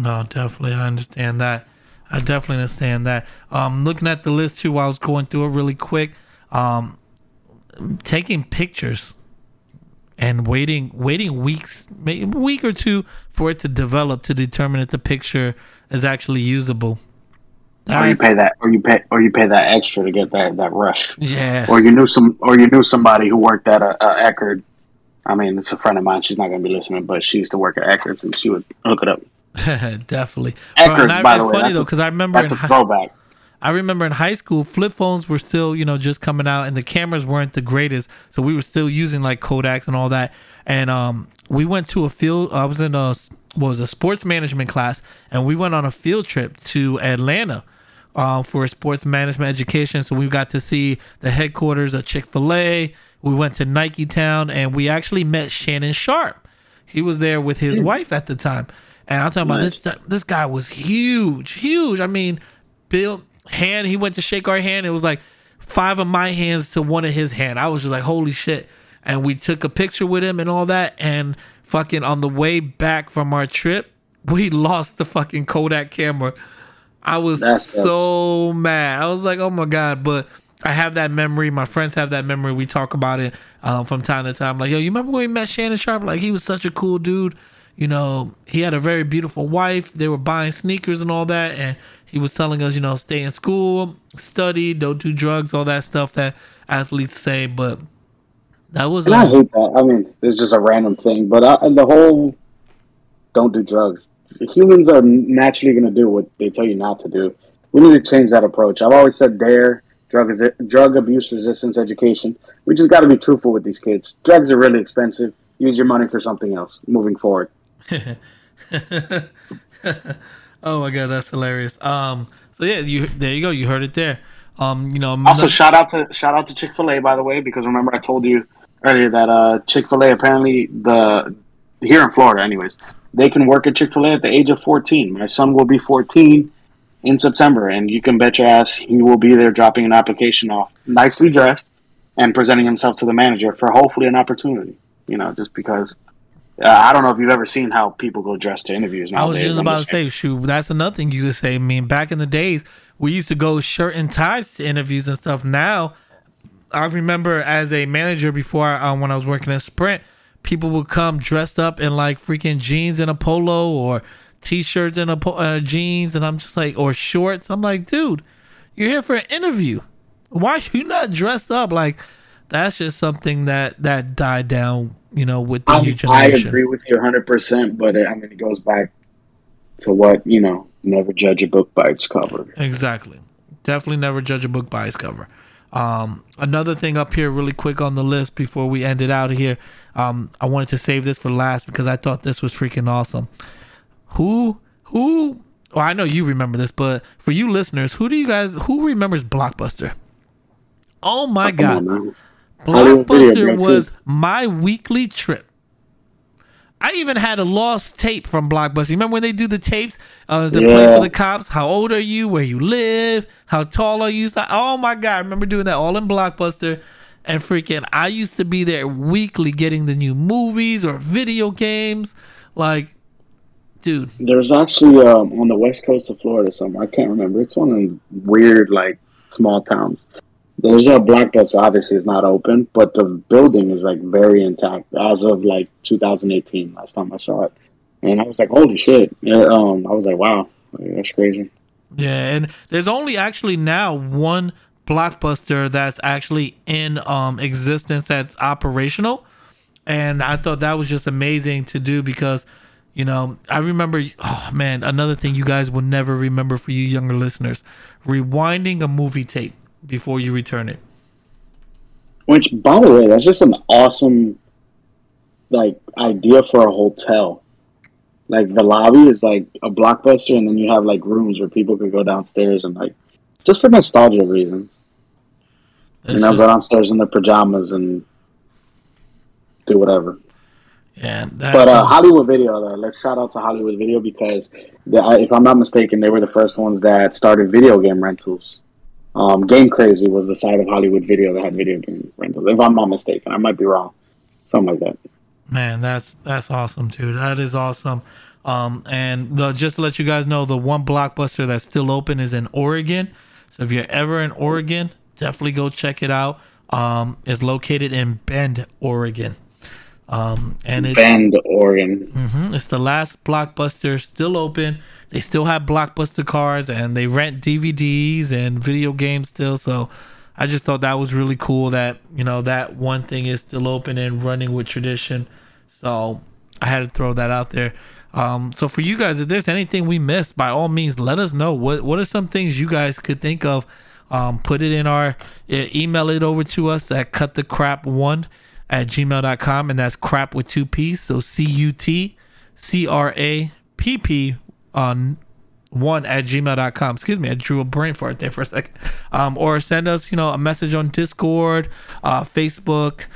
no, 0.00 0.24
definitely, 0.28 0.72
I 0.74 0.86
understand 0.88 1.40
that. 1.40 1.68
I 2.14 2.20
definitely 2.20 2.62
understand 2.62 3.06
that. 3.06 3.26
Um, 3.50 3.84
looking 3.84 4.08
at 4.08 4.22
the 4.22 4.30
list 4.30 4.58
too, 4.58 4.72
while 4.72 4.86
I 4.86 4.88
was 4.88 4.98
going 4.98 5.26
through 5.26 5.46
it 5.46 5.48
really 5.48 5.74
quick. 5.74 6.12
Um, 6.52 6.98
taking 8.02 8.44
pictures 8.44 9.14
and 10.16 10.46
waiting 10.46 10.92
waiting 10.94 11.40
weeks 11.40 11.88
maybe 11.98 12.22
a 12.22 12.26
week 12.26 12.62
or 12.62 12.72
two 12.72 13.04
for 13.30 13.50
it 13.50 13.58
to 13.58 13.66
develop 13.66 14.22
to 14.22 14.32
determine 14.32 14.80
if 14.80 14.90
the 14.90 14.98
picture 14.98 15.56
is 15.90 16.04
actually 16.04 16.40
usable 16.40 17.00
Or 17.90 18.06
you 18.06 18.16
pay 18.16 18.32
that, 18.34 18.52
or 18.60 18.70
you 18.70 18.80
pay, 18.80 19.02
or 19.10 19.20
you 19.20 19.30
pay 19.30 19.46
that 19.46 19.74
extra 19.74 20.04
to 20.04 20.10
get 20.10 20.30
that 20.30 20.56
that 20.56 20.72
rush. 20.72 21.18
yeah 21.18 21.66
Or 21.68 21.80
you 21.80 21.90
knew 21.90 22.06
some, 22.06 22.36
or 22.40 22.58
you 22.58 22.66
knew 22.68 22.82
somebody 22.82 23.28
who 23.28 23.36
worked 23.36 23.68
at 23.68 23.82
a, 23.82 23.92
a 24.02 24.32
Eckerd. 24.32 24.62
I 25.26 25.34
mean, 25.34 25.58
it's 25.58 25.72
a 25.72 25.76
friend 25.76 25.98
of 25.98 26.04
mine. 26.04 26.22
She's 26.22 26.38
not 26.38 26.48
going 26.48 26.62
to 26.62 26.68
be 26.68 26.74
listening, 26.74 27.04
but 27.04 27.22
she 27.24 27.38
used 27.38 27.50
to 27.50 27.58
work 27.58 27.76
at 27.76 27.84
Eckerd's, 27.84 28.24
and 28.24 28.34
she 28.34 28.48
would 28.50 28.64
hook 28.84 29.00
it 29.02 29.08
up. 29.08 29.20
definitely 30.06 30.52
Eckerd's, 30.76 31.02
and 31.02 31.12
I, 31.12 31.22
by 31.22 31.34
it's 31.34 31.42
the 31.42 31.46
way, 31.46 31.52
funny 31.52 31.62
that's 31.64 31.74
though 31.74 31.84
because 31.84 32.00
i 32.00 32.06
remember 32.06 32.38
in 32.40 32.42
That's 32.46 32.52
a 32.52 32.56
hi- 32.56 32.68
throwback. 32.68 33.14
I 33.62 33.70
remember 33.70 34.04
in 34.04 34.12
high 34.12 34.34
school, 34.34 34.62
flip 34.62 34.92
phones 34.92 35.26
were 35.26 35.38
still, 35.38 35.74
you 35.74 35.86
know, 35.86 35.96
just 35.96 36.20
coming 36.20 36.46
out 36.46 36.64
and 36.66 36.76
the 36.76 36.82
cameras 36.82 37.24
weren't 37.24 37.54
the 37.54 37.62
greatest. 37.62 38.10
So 38.28 38.42
we 38.42 38.54
were 38.54 38.60
still 38.60 38.90
using 38.90 39.22
like 39.22 39.40
Kodaks 39.40 39.86
and 39.86 39.96
all 39.96 40.10
that. 40.10 40.34
And 40.66 40.90
um, 40.90 41.28
we 41.48 41.64
went 41.64 41.88
to 41.90 42.04
a 42.04 42.10
field, 42.10 42.52
I 42.52 42.66
was 42.66 42.78
in 42.82 42.94
a, 42.94 43.14
what 43.54 43.68
was 43.68 43.80
a 43.80 43.86
sports 43.86 44.22
management 44.26 44.68
class 44.68 45.00
and 45.30 45.46
we 45.46 45.56
went 45.56 45.74
on 45.74 45.86
a 45.86 45.90
field 45.90 46.26
trip 46.26 46.58
to 46.58 47.00
Atlanta. 47.00 47.64
Uh, 48.16 48.44
for 48.44 48.64
sports 48.68 49.04
management 49.04 49.48
education, 49.48 50.04
so 50.04 50.14
we 50.14 50.28
got 50.28 50.48
to 50.50 50.60
see 50.60 50.98
the 51.18 51.32
headquarters 51.32 51.94
of 51.94 52.04
Chick 52.06 52.26
Fil 52.26 52.52
A. 52.52 52.94
We 53.22 53.34
went 53.34 53.54
to 53.56 53.64
Nike 53.64 54.06
Town, 54.06 54.50
and 54.50 54.72
we 54.72 54.88
actually 54.88 55.24
met 55.24 55.50
Shannon 55.50 55.92
Sharpe. 55.92 56.46
He 56.86 57.02
was 57.02 57.18
there 57.18 57.40
with 57.40 57.58
his 57.58 57.80
wife 57.80 58.12
at 58.12 58.26
the 58.28 58.36
time, 58.36 58.68
and 59.08 59.22
I'm 59.22 59.30
talking 59.30 59.48
Nice. 59.48 59.78
about 59.78 59.94
this. 60.00 60.02
This 60.08 60.24
guy 60.24 60.46
was 60.46 60.68
huge, 60.68 61.52
huge. 61.52 62.00
I 62.00 62.06
mean, 62.06 62.40
Bill 62.88 63.22
hand. 63.46 63.86
He 63.86 63.96
went 63.96 64.14
to 64.16 64.22
shake 64.22 64.48
our 64.48 64.58
hand. 64.58 64.86
It 64.86 64.90
was 64.90 65.02
like 65.02 65.20
five 65.58 65.98
of 65.98 66.06
my 66.06 66.32
hands 66.32 66.70
to 66.72 66.82
one 66.82 67.04
of 67.04 67.12
his 67.12 67.32
hand. 67.32 67.58
I 67.58 67.68
was 67.68 67.82
just 67.82 67.92
like, 67.92 68.02
holy 68.02 68.32
shit. 68.32 68.68
And 69.04 69.24
we 69.24 69.34
took 69.34 69.64
a 69.64 69.68
picture 69.68 70.06
with 70.06 70.24
him 70.24 70.40
and 70.40 70.48
all 70.48 70.66
that. 70.66 70.94
And 70.98 71.36
fucking 71.62 72.02
on 72.04 72.20
the 72.22 72.28
way 72.28 72.60
back 72.60 73.10
from 73.10 73.34
our 73.34 73.46
trip, 73.46 73.90
we 74.24 74.48
lost 74.50 74.96
the 74.98 75.04
fucking 75.04 75.46
Kodak 75.46 75.90
camera. 75.90 76.32
I 77.02 77.18
was 77.18 77.40
so 77.62 78.54
mad. 78.54 79.02
I 79.02 79.06
was 79.08 79.20
like, 79.20 79.38
oh 79.38 79.50
my 79.50 79.66
god. 79.66 80.02
But 80.02 80.26
I 80.62 80.72
have 80.72 80.94
that 80.94 81.10
memory. 81.10 81.50
My 81.50 81.66
friends 81.66 81.92
have 81.94 82.08
that 82.10 82.24
memory. 82.24 82.52
We 82.54 82.64
talk 82.64 82.94
about 82.94 83.20
it 83.20 83.34
um, 83.62 83.84
from 83.84 84.00
time 84.00 84.24
to 84.24 84.32
time. 84.32 84.58
Like, 84.58 84.70
yo, 84.70 84.78
you 84.78 84.86
remember 84.90 85.12
when 85.12 85.20
we 85.20 85.26
met 85.26 85.50
Shannon 85.50 85.76
Sharpe? 85.76 86.02
Like, 86.04 86.20
he 86.20 86.30
was 86.30 86.42
such 86.42 86.64
a 86.64 86.70
cool 86.70 86.98
dude. 86.98 87.34
You 87.76 87.88
know, 87.88 88.34
he 88.46 88.60
had 88.60 88.74
a 88.74 88.80
very 88.80 89.02
beautiful 89.02 89.48
wife. 89.48 89.92
They 89.92 90.08
were 90.08 90.18
buying 90.18 90.52
sneakers 90.52 91.00
and 91.00 91.10
all 91.10 91.26
that. 91.26 91.56
And 91.58 91.76
he 92.06 92.18
was 92.18 92.32
telling 92.32 92.62
us, 92.62 92.74
you 92.74 92.80
know, 92.80 92.94
stay 92.96 93.22
in 93.22 93.30
school, 93.30 93.96
study, 94.16 94.74
don't 94.74 95.02
do 95.02 95.12
drugs, 95.12 95.52
all 95.52 95.64
that 95.64 95.84
stuff 95.84 96.12
that 96.12 96.36
athletes 96.68 97.18
say. 97.18 97.46
But 97.46 97.80
that 98.70 98.84
was 98.84 99.06
And 99.06 99.14
I 99.14 99.24
uh, 99.24 99.28
hate 99.28 99.50
that. 99.52 99.74
I 99.76 99.82
mean, 99.82 100.14
it's 100.22 100.38
just 100.38 100.52
a 100.52 100.60
random 100.60 100.96
thing, 100.96 101.28
but 101.28 101.42
I, 101.42 101.68
the 101.68 101.84
whole 101.84 102.36
don't 103.32 103.52
do 103.52 103.62
drugs. 103.62 104.08
Humans 104.40 104.88
are 104.88 105.02
naturally 105.02 105.74
going 105.74 105.92
to 105.92 106.00
do 106.00 106.08
what 106.08 106.26
they 106.38 106.50
tell 106.50 106.64
you 106.64 106.74
not 106.74 106.98
to 107.00 107.08
do. 107.08 107.34
We 107.72 107.80
need 107.80 107.94
to 107.94 108.10
change 108.10 108.30
that 108.30 108.44
approach. 108.44 108.82
I've 108.82 108.92
always 108.92 109.16
said 109.16 109.38
DARE, 109.38 109.82
drug 110.08 110.30
is 110.30 110.42
drug 110.66 110.96
abuse 110.96 111.32
resistance 111.32 111.76
education. 111.76 112.36
We 112.64 112.74
just 112.74 112.90
got 112.90 113.00
to 113.00 113.08
be 113.08 113.16
truthful 113.16 113.52
with 113.52 113.64
these 113.64 113.78
kids. 113.78 114.16
Drugs 114.24 114.50
are 114.50 114.56
really 114.56 114.80
expensive. 114.80 115.34
Use 115.58 115.76
your 115.76 115.86
money 115.86 116.08
for 116.08 116.20
something 116.20 116.56
else. 116.56 116.80
Moving 116.86 117.16
forward. 117.16 117.50
oh 120.62 120.80
my 120.80 120.90
god, 120.90 121.06
that's 121.08 121.28
hilarious. 121.28 121.78
Um, 121.82 122.28
so 122.52 122.64
yeah, 122.64 122.78
you 122.80 123.06
there 123.06 123.32
you 123.32 123.40
go. 123.42 123.50
You 123.50 123.66
heard 123.66 123.82
it 123.82 123.94
there. 123.94 124.20
Um, 124.58 124.90
you 124.92 124.98
know, 125.00 125.16
Also, 125.26 125.42
no- 125.42 125.48
shout 125.48 125.74
out 125.74 125.88
to 125.90 126.06
shout 126.12 126.34
out 126.34 126.46
to 126.48 126.54
Chick 126.54 126.74
Fil 126.74 126.90
A 126.90 127.00
by 127.00 127.16
the 127.16 127.22
way, 127.22 127.40
because 127.40 127.66
remember 127.66 127.94
I 127.94 127.98
told 127.98 128.24
you 128.24 128.46
earlier 128.84 129.10
that 129.10 129.28
uh, 129.28 129.58
Chick 129.66 129.88
Fil 129.88 130.02
A 130.02 130.10
apparently 130.12 130.66
the 130.66 131.34
here 131.80 132.02
in 132.02 132.10
Florida, 132.12 132.42
anyways, 132.42 132.78
they 133.12 133.28
can 133.28 133.46
work 133.46 133.66
at 133.66 133.76
Chick 133.76 133.92
Fil 133.92 134.06
A 134.06 134.12
at 134.12 134.22
the 134.22 134.28
age 134.28 134.50
of 134.50 134.62
fourteen. 134.62 135.12
My 135.12 135.26
son 135.26 135.52
will 135.54 135.64
be 135.66 135.78
fourteen 135.78 136.52
in 137.02 137.18
September, 137.18 137.68
and 137.68 137.90
you 137.90 138.00
can 138.00 138.16
bet 138.16 138.38
your 138.38 138.46
ass 138.46 138.76
he 138.76 139.02
will 139.02 139.18
be 139.18 139.34
there 139.34 139.50
dropping 139.50 139.84
an 139.84 139.92
application 139.92 140.50
off, 140.50 140.72
nicely 140.86 141.28
dressed, 141.28 141.68
and 142.16 142.34
presenting 142.34 142.64
himself 142.64 142.96
to 142.98 143.04
the 143.04 143.12
manager 143.12 143.52
for 143.52 143.70
hopefully 143.72 144.06
an 144.06 144.16
opportunity. 144.16 144.76
You 145.06 145.18
know, 145.18 145.32
just 145.32 145.52
because. 145.52 145.94
Uh, 146.60 146.68
I 146.68 146.92
don't 146.92 147.02
know 147.02 147.10
if 147.10 147.18
you've 147.18 147.30
ever 147.30 147.46
seen 147.46 147.70
how 147.70 147.90
people 147.90 148.22
go 148.22 148.36
dressed 148.36 148.66
to 148.66 148.74
interviews. 148.74 149.12
I 149.12 149.24
was 149.24 149.38
just 149.38 149.58
about 149.58 149.80
to 149.80 149.84
say, 149.86 150.08
shoot, 150.08 150.42
that's 150.42 150.70
another 150.70 150.94
thing 150.94 151.10
you 151.10 151.24
could 151.24 151.34
say. 151.34 151.56
I 151.56 151.58
mean, 151.58 151.86
back 151.86 152.12
in 152.12 152.18
the 152.18 152.26
days, 152.26 152.64
we 152.98 153.12
used 153.12 153.28
to 153.28 153.34
go 153.34 153.60
shirt 153.60 153.96
and 153.96 154.10
ties 154.10 154.54
to 154.54 154.64
interviews 154.64 155.08
and 155.08 155.18
stuff. 155.18 155.44
Now, 155.44 155.94
I 156.70 156.86
remember 156.86 157.42
as 157.42 157.72
a 157.72 157.86
manager 157.86 158.30
before, 158.30 158.70
um, 158.74 159.00
when 159.00 159.10
I 159.10 159.16
was 159.16 159.26
working 159.26 159.52
at 159.52 159.62
Sprint, 159.62 160.02
people 160.44 160.70
would 160.70 160.88
come 160.88 161.18
dressed 161.18 161.58
up 161.58 161.80
in 161.80 161.96
like 161.96 162.20
freaking 162.20 162.58
jeans 162.58 163.00
and 163.00 163.10
a 163.10 163.14
polo 163.14 163.70
or 163.70 164.02
t-shirts 164.40 164.96
and 164.96 165.10
a 165.10 165.16
po- 165.16 165.32
uh, 165.32 165.58
jeans, 165.58 166.14
and 166.14 166.24
I'm 166.24 166.38
just 166.38 166.56
like, 166.56 166.78
or 166.78 166.94
shorts. 166.94 167.50
I'm 167.50 167.62
like, 167.62 167.86
dude, 167.86 168.22
you're 168.76 168.90
here 168.90 169.02
for 169.02 169.16
an 169.16 169.26
interview. 169.28 169.80
Why 170.28 170.62
you 170.72 170.84
not 170.84 171.10
dressed 171.10 171.50
up? 171.50 171.72
Like, 171.72 171.98
that's 172.48 172.78
just 172.78 172.98
something 172.98 173.46
that 173.46 173.82
that 173.82 174.14
died 174.14 174.48
down, 174.48 174.94
you 175.14 175.24
know, 175.24 175.40
with 175.40 175.64
the 175.64 175.72
I, 175.72 175.80
new 175.80 175.94
I 176.08 176.24
agree 176.26 176.64
with 176.64 176.82
you 176.88 176.96
100%, 176.96 177.78
but 177.78 177.96
uh, 177.96 178.00
I 178.00 178.14
mean, 178.14 178.32
it 178.32 178.36
goes 178.36 178.58
back 178.58 178.92
to 179.80 179.92
what, 179.92 180.26
you 180.26 180.40
know, 180.40 180.66
never 180.82 181.12
judge 181.12 181.42
a 181.42 181.46
book 181.46 181.72
by 181.74 181.84
its 181.84 182.06
cover. 182.06 182.52
Exactly. 182.56 183.20
Definitely 183.62 183.98
never 183.98 184.20
judge 184.20 184.44
a 184.44 184.48
book 184.48 184.68
by 184.68 184.86
its 184.86 184.96
cover. 184.96 185.28
Um, 185.72 186.22
another 186.38 186.74
thing 186.74 186.96
up 186.96 187.14
here, 187.14 187.30
really 187.30 187.52
quick 187.52 187.80
on 187.80 187.94
the 187.94 188.04
list 188.04 188.34
before 188.34 188.68
we 188.68 188.84
end 188.84 189.00
it 189.00 189.10
out 189.10 189.30
of 189.32 189.38
here. 189.38 189.56
Um, 189.94 190.30
I 190.40 190.46
wanted 190.46 190.68
to 190.68 190.78
save 190.78 191.04
this 191.04 191.18
for 191.18 191.30
last 191.30 191.66
because 191.66 191.86
I 191.86 191.96
thought 191.96 192.22
this 192.22 192.42
was 192.42 192.52
freaking 192.52 192.88
awesome. 192.88 193.28
Who, 194.08 194.60
who, 194.84 195.40
well, 195.72 195.84
I 195.84 195.92
know 195.92 196.04
you 196.04 196.24
remember 196.24 196.58
this, 196.58 196.70
but 196.70 197.04
for 197.18 197.32
you 197.32 197.50
listeners, 197.50 197.94
who 197.94 198.08
do 198.08 198.16
you 198.16 198.26
guys, 198.26 198.54
who 198.54 198.86
remembers 198.86 199.24
Blockbuster? 199.24 199.94
Oh 201.02 201.26
my 201.26 201.50
Come 201.50 201.56
God. 201.56 201.76
on, 201.76 201.86
man. 201.86 202.14
Hollywood 202.14 202.14
Video 202.14 202.14
Blockbuster 202.64 203.58
was 203.58 203.90
my 204.04 204.46
weekly 204.46 205.06
trip. 205.08 205.50
I 206.80 206.92
even 206.96 207.16
had 207.16 207.38
a 207.38 207.44
lost 207.44 207.98
tape 207.98 208.26
from 208.26 208.50
Blockbuster. 208.50 208.90
You 208.90 208.96
remember 208.96 209.14
when 209.14 209.22
they 209.22 209.32
do 209.32 209.48
the 209.48 209.58
tapes? 209.58 209.96
Uh, 210.28 210.48
they 210.50 210.60
play 210.60 210.86
for 210.94 211.00
the 211.00 211.08
cops. 211.08 211.48
How 211.48 211.66
old 211.66 211.92
are 211.92 212.00
you? 212.00 212.28
Where 212.28 212.42
you 212.42 212.60
live? 212.60 213.26
How 213.46 213.64
tall 213.64 214.02
are 214.02 214.10
you? 214.10 214.30
Oh 214.36 214.76
my 214.76 214.94
god! 214.94 215.14
I 215.14 215.18
remember 215.20 215.46
doing 215.46 215.64
that 215.64 215.76
all 215.76 215.96
in 215.96 216.06
Blockbuster, 216.06 216.82
and 217.24 217.40
freaking, 217.42 217.84
I 217.92 218.08
used 218.08 218.36
to 218.36 218.44
be 218.44 218.64
there 218.64 218.86
weekly 218.86 219.50
getting 219.50 219.86
the 219.86 219.94
new 219.94 220.14
movies 220.14 220.84
or 220.84 220.98
video 220.98 221.50
games. 221.50 222.14
Like, 222.54 222.94
dude, 223.80 224.10
There's 224.20 224.52
actually 224.52 225.06
um, 225.06 225.32
on 225.40 225.48
the 225.48 225.56
west 225.56 225.86
coast 225.86 226.10
of 226.10 226.20
Florida 226.20 226.52
somewhere. 226.52 226.84
I 226.84 226.86
can't 226.86 227.08
remember. 227.08 227.40
It's 227.40 227.56
one 227.56 228.00
of 228.12 228.26
weird, 228.26 228.68
like, 228.70 228.98
small 229.30 229.62
towns. 229.62 230.04
There's 230.58 230.86
a 230.86 230.98
Blockbuster, 230.98 231.60
obviously, 231.60 231.96
is 231.96 232.06
not 232.06 232.24
open, 232.24 232.68
but 232.72 232.94
the 232.94 233.04
building 233.04 233.70
is, 233.70 233.82
like, 233.82 234.00
very 234.00 234.42
intact 234.44 234.94
as 234.94 235.24
of, 235.24 235.44
like, 235.44 235.68
2018, 235.82 236.74
last 236.74 236.92
time 236.92 237.12
I 237.12 237.16
saw 237.16 237.42
it. 237.42 237.52
And 238.02 238.20
I 238.20 238.24
was 238.24 238.38
like, 238.38 238.50
holy 238.50 238.76
shit. 238.76 239.14
Um, 239.24 239.86
I 239.86 239.90
was 239.90 240.04
like, 240.04 240.16
wow, 240.16 240.48
that's 240.78 241.10
crazy. 241.12 241.50
Yeah, 241.96 242.34
and 242.34 242.48
there's 242.68 242.88
only 242.88 243.16
actually 243.16 243.56
now 243.56 243.94
one 243.94 244.52
blockbuster 244.86 245.70
that's 245.70 245.98
actually 246.02 246.58
in 246.66 246.98
um 247.06 247.40
existence 247.40 248.04
that's 248.04 248.36
operational. 248.38 249.24
And 249.86 250.22
I 250.22 250.36
thought 250.36 250.60
that 250.60 250.74
was 250.74 250.88
just 250.88 251.06
amazing 251.06 251.64
to 251.66 251.78
do 251.78 252.02
because, 252.02 252.46
you 252.92 253.04
know, 253.04 253.38
I 253.48 253.58
remember 253.58 254.02
oh 254.18 254.50
man, 254.52 254.82
another 254.82 255.14
thing 255.14 255.34
you 255.34 255.44
guys 255.44 255.70
will 255.70 255.82
never 255.82 256.16
remember 256.16 256.56
for 256.56 256.72
you 256.72 256.82
younger 256.82 257.14
listeners, 257.14 257.64
rewinding 258.04 258.82
a 258.82 258.88
movie 258.88 259.24
tape 259.24 259.54
before 259.86 260.20
you 260.20 260.32
return 260.32 260.68
it. 260.68 260.78
Which, 262.26 262.48
by 262.52 262.80
the 262.80 262.90
way, 262.92 263.06
that's 263.06 263.24
just 263.24 263.42
an 263.42 263.54
awesome 263.68 264.38
like 265.50 265.78
idea 265.98 266.42
for 266.42 266.66
a 266.66 266.72
hotel. 266.72 267.42
Like 268.28 268.52
the 268.54 268.62
lobby 268.62 269.08
is 269.10 269.22
like 269.22 269.46
a 269.62 269.70
blockbuster, 269.70 270.36
and 270.36 270.48
then 270.48 270.56
you 270.56 270.72
have 270.72 270.84
like 270.84 271.04
rooms 271.04 271.38
where 271.38 271.48
people 271.48 271.76
could 271.76 271.92
go 271.92 272.02
downstairs 272.02 272.64
and 272.64 272.74
like 272.74 272.94
just 273.44 273.60
for 273.60 273.68
nostalgia 273.68 274.24
reasons. 274.24 274.80
It's 276.04 276.14
you 276.14 276.20
know, 276.20 276.30
just- 276.30 276.38
go 276.38 276.46
downstairs 276.46 276.90
in 276.90 276.98
their 276.98 277.06
pajamas 277.06 277.72
and 277.72 278.04
do 279.66 279.78
whatever. 279.78 280.18
yeah, 280.94 281.26
that's 281.32 281.56
But 281.56 281.68
uh, 281.68 281.84
Hollywood 281.86 282.26
Video, 282.26 282.60
though, 282.60 282.74
let's 282.74 283.00
shout 283.00 283.16
out 283.18 283.30
to 283.32 283.38
Hollywood 283.38 283.78
Video 283.78 284.00
because, 284.00 284.50
they, 284.86 284.98
if 285.22 285.32
I'm 285.32 285.42
not 285.42 285.56
mistaken, 285.56 286.00
they 286.00 286.10
were 286.10 286.20
the 286.20 286.26
first 286.26 286.58
ones 286.58 286.80
that 286.82 287.16
started 287.16 287.50
video 287.50 287.78
game 287.78 288.02
rentals. 288.04 288.60
Um, 289.14 289.46
game 289.46 289.70
Crazy 289.70 290.08
was 290.08 290.26
the 290.26 290.34
side 290.34 290.58
of 290.60 290.66
Hollywood 290.66 291.04
Video 291.04 291.32
that 291.34 291.44
had 291.44 291.54
video 291.54 291.78
game 291.78 292.12
rentals. 292.16 292.46
If 292.48 292.58
I'm 292.58 292.74
not 292.74 292.86
mistaken, 292.86 293.32
I 293.32 293.36
might 293.36 293.56
be 293.56 293.64
wrong. 293.64 293.92
Something 294.48 294.74
like 294.74 294.80
that. 294.80 294.98
Man, 295.50 295.80
that's 295.80 296.14
that's 296.24 296.50
awesome, 296.50 296.88
dude. 296.88 297.16
That 297.16 297.38
is 297.38 297.54
awesome. 297.54 298.02
Um, 298.44 298.82
and 298.86 299.36
the, 299.36 299.52
just 299.52 299.76
to 299.76 299.82
let 299.82 299.98
you 299.98 300.04
guys 300.04 300.26
know, 300.26 300.44
the 300.44 300.56
one 300.56 300.84
blockbuster 300.84 301.46
that's 301.46 301.64
still 301.64 301.90
open 301.90 302.20
is 302.20 302.32
in 302.32 302.48
Oregon. 302.52 303.10
So 303.50 303.62
if 303.62 303.72
you're 303.72 303.90
ever 303.90 304.20
in 304.20 304.32
Oregon, 304.32 304.90
definitely 305.16 305.52
go 305.52 305.70
check 305.70 306.02
it 306.02 306.10
out. 306.10 306.40
Um, 306.70 307.16
it's 307.24 307.42
located 307.42 307.92
in 307.92 308.20
Bend, 308.26 308.66
Oregon. 308.80 309.36
Um, 310.08 310.56
and 310.64 310.86
it's 310.86 310.96
Bend, 310.96 311.34
Oregon. 311.44 312.10
hmm 312.12 312.54
It's 312.54 312.66
the 312.66 312.78
last 312.78 313.22
blockbuster 313.24 314.00
still 314.00 314.36
open. 314.36 314.78
They 315.10 315.20
still 315.20 315.44
have 315.46 315.62
blockbuster 315.62 316.24
cards 316.26 316.68
and 316.68 316.96
they 316.96 317.06
rent 317.06 317.40
DVDs 317.42 318.30
and 318.32 318.62
video 318.62 318.92
games 318.92 319.28
still. 319.28 319.56
So 319.58 319.88
I 320.36 320.46
just 320.46 320.64
thought 320.64 320.80
that 320.82 320.94
was 320.98 321.14
really 321.14 321.36
cool 321.36 321.70
that, 321.70 321.98
you 322.14 322.24
know, 322.24 322.42
that 322.42 322.76
one 322.76 323.02
thing 323.04 323.26
is 323.26 323.40
still 323.40 323.66
open 323.68 323.96
and 323.98 324.22
running 324.22 324.52
with 324.52 324.66
tradition. 324.66 325.26
So 325.68 326.20
I 326.60 326.66
had 326.66 326.80
to 326.80 326.88
throw 326.88 327.12
that 327.14 327.30
out 327.30 327.50
there. 327.50 327.72
Um, 328.12 328.52
so 328.52 328.68
for 328.68 328.80
you 328.80 328.96
guys, 328.96 329.20
if 329.20 329.28
there's 329.28 329.48
anything 329.48 329.86
we 329.86 329.98
missed, 329.98 330.36
by 330.36 330.48
all 330.48 330.68
means, 330.68 330.98
let 331.00 331.18
us 331.18 331.32
know. 331.32 331.52
What 331.52 331.82
what 331.82 331.98
are 331.98 332.04
some 332.04 332.28
things 332.28 332.60
you 332.60 332.68
guys 332.68 332.98
could 332.98 333.20
think 333.20 333.44
of? 333.44 333.66
Um, 334.10 334.38
put 334.38 334.62
it 334.62 334.70
in 334.72 334.86
our 334.86 335.16
email 335.50 336.08
it 336.10 336.22
over 336.22 336.44
to 336.44 336.68
us 336.68 336.90
at 336.90 337.10
cut 337.12 337.34
the 337.34 337.42
crap 337.42 337.86
one 337.86 338.26
at 338.70 338.86
gmail.com 338.86 339.70
and 339.70 339.78
that's 339.78 339.96
crap 339.96 340.34
with 340.34 340.48
two 340.48 340.64
p's 340.66 341.00
so 341.00 341.20
c-u-t 341.20 342.16
c-r-a-p-p 342.54 344.36
on 344.74 345.16
one 345.70 346.06
at 346.06 346.24
gmail.com 346.24 346.96
excuse 346.96 347.18
me 347.18 347.30
i 347.30 347.34
drew 347.34 347.60
a 347.60 347.64
brain 347.64 347.94
fart 347.94 348.18
there 348.18 348.30
for 348.30 348.42
a 348.42 348.46
second. 348.46 348.74
Um, 349.12 349.36
or 349.36 349.60
send 349.60 349.88
us 349.88 350.10
you 350.10 350.16
know 350.16 350.30
a 350.30 350.38
message 350.38 350.74
on 350.74 350.88
discord 350.88 351.68
uh, 352.02 352.22
facebook 352.22 353.06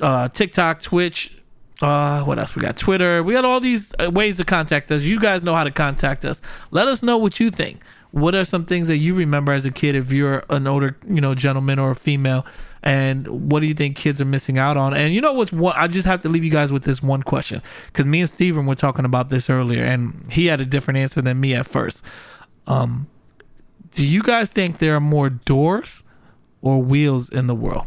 uh, 0.00 0.28
tiktok 0.28 0.80
twitch 0.80 1.36
uh, 1.82 2.22
what 2.24 2.38
else 2.38 2.54
we 2.54 2.60
got? 2.60 2.76
Twitter. 2.76 3.22
We 3.22 3.32
got 3.32 3.46
all 3.46 3.58
these 3.58 3.94
uh, 3.98 4.10
ways 4.10 4.36
to 4.36 4.44
contact 4.44 4.90
us. 4.90 5.00
You 5.02 5.18
guys 5.18 5.42
know 5.42 5.54
how 5.54 5.64
to 5.64 5.70
contact 5.70 6.26
us. 6.26 6.42
Let 6.70 6.88
us 6.88 7.02
know 7.02 7.16
what 7.16 7.40
you 7.40 7.50
think 7.50 7.80
what 8.12 8.34
are 8.34 8.44
some 8.44 8.64
things 8.64 8.88
that 8.88 8.96
you 8.96 9.14
remember 9.14 9.52
as 9.52 9.64
a 9.64 9.70
kid 9.70 9.94
if 9.94 10.12
you're 10.12 10.44
an 10.50 10.66
older 10.66 10.96
you 11.08 11.20
know 11.20 11.34
gentleman 11.34 11.78
or 11.78 11.92
a 11.92 11.96
female? 11.96 12.44
And 12.82 13.50
what 13.50 13.60
do 13.60 13.66
you 13.66 13.74
think 13.74 13.96
kids 13.96 14.20
are 14.20 14.24
missing 14.26 14.56
out 14.56 14.76
on? 14.76 14.94
And 14.94 15.14
you 15.14 15.20
know 15.20 15.32
what's 15.34 15.52
one 15.52 15.74
i 15.76 15.86
just 15.86 16.06
have 16.06 16.22
to 16.22 16.28
leave 16.28 16.44
you 16.44 16.50
guys 16.50 16.72
with 16.72 16.84
this 16.84 17.02
one 17.02 17.22
question 17.22 17.62
because 17.86 18.06
me 18.06 18.20
and 18.20 18.30
steven 18.30 18.66
were 18.66 18.74
talking 18.74 19.04
about 19.04 19.28
this 19.28 19.50
earlier 19.50 19.84
and 19.84 20.26
he 20.32 20.46
had 20.46 20.60
a 20.60 20.66
different 20.66 20.98
answer 20.98 21.20
than 21.22 21.38
me 21.40 21.54
at 21.54 21.66
first. 21.66 22.02
Um 22.66 23.08
do 23.92 24.06
you 24.06 24.22
guys 24.22 24.50
think 24.50 24.78
there 24.78 24.94
are 24.94 25.00
more 25.00 25.30
doors 25.30 26.02
or 26.62 26.82
wheels 26.82 27.28
in 27.30 27.46
the 27.48 27.54
world 27.54 27.86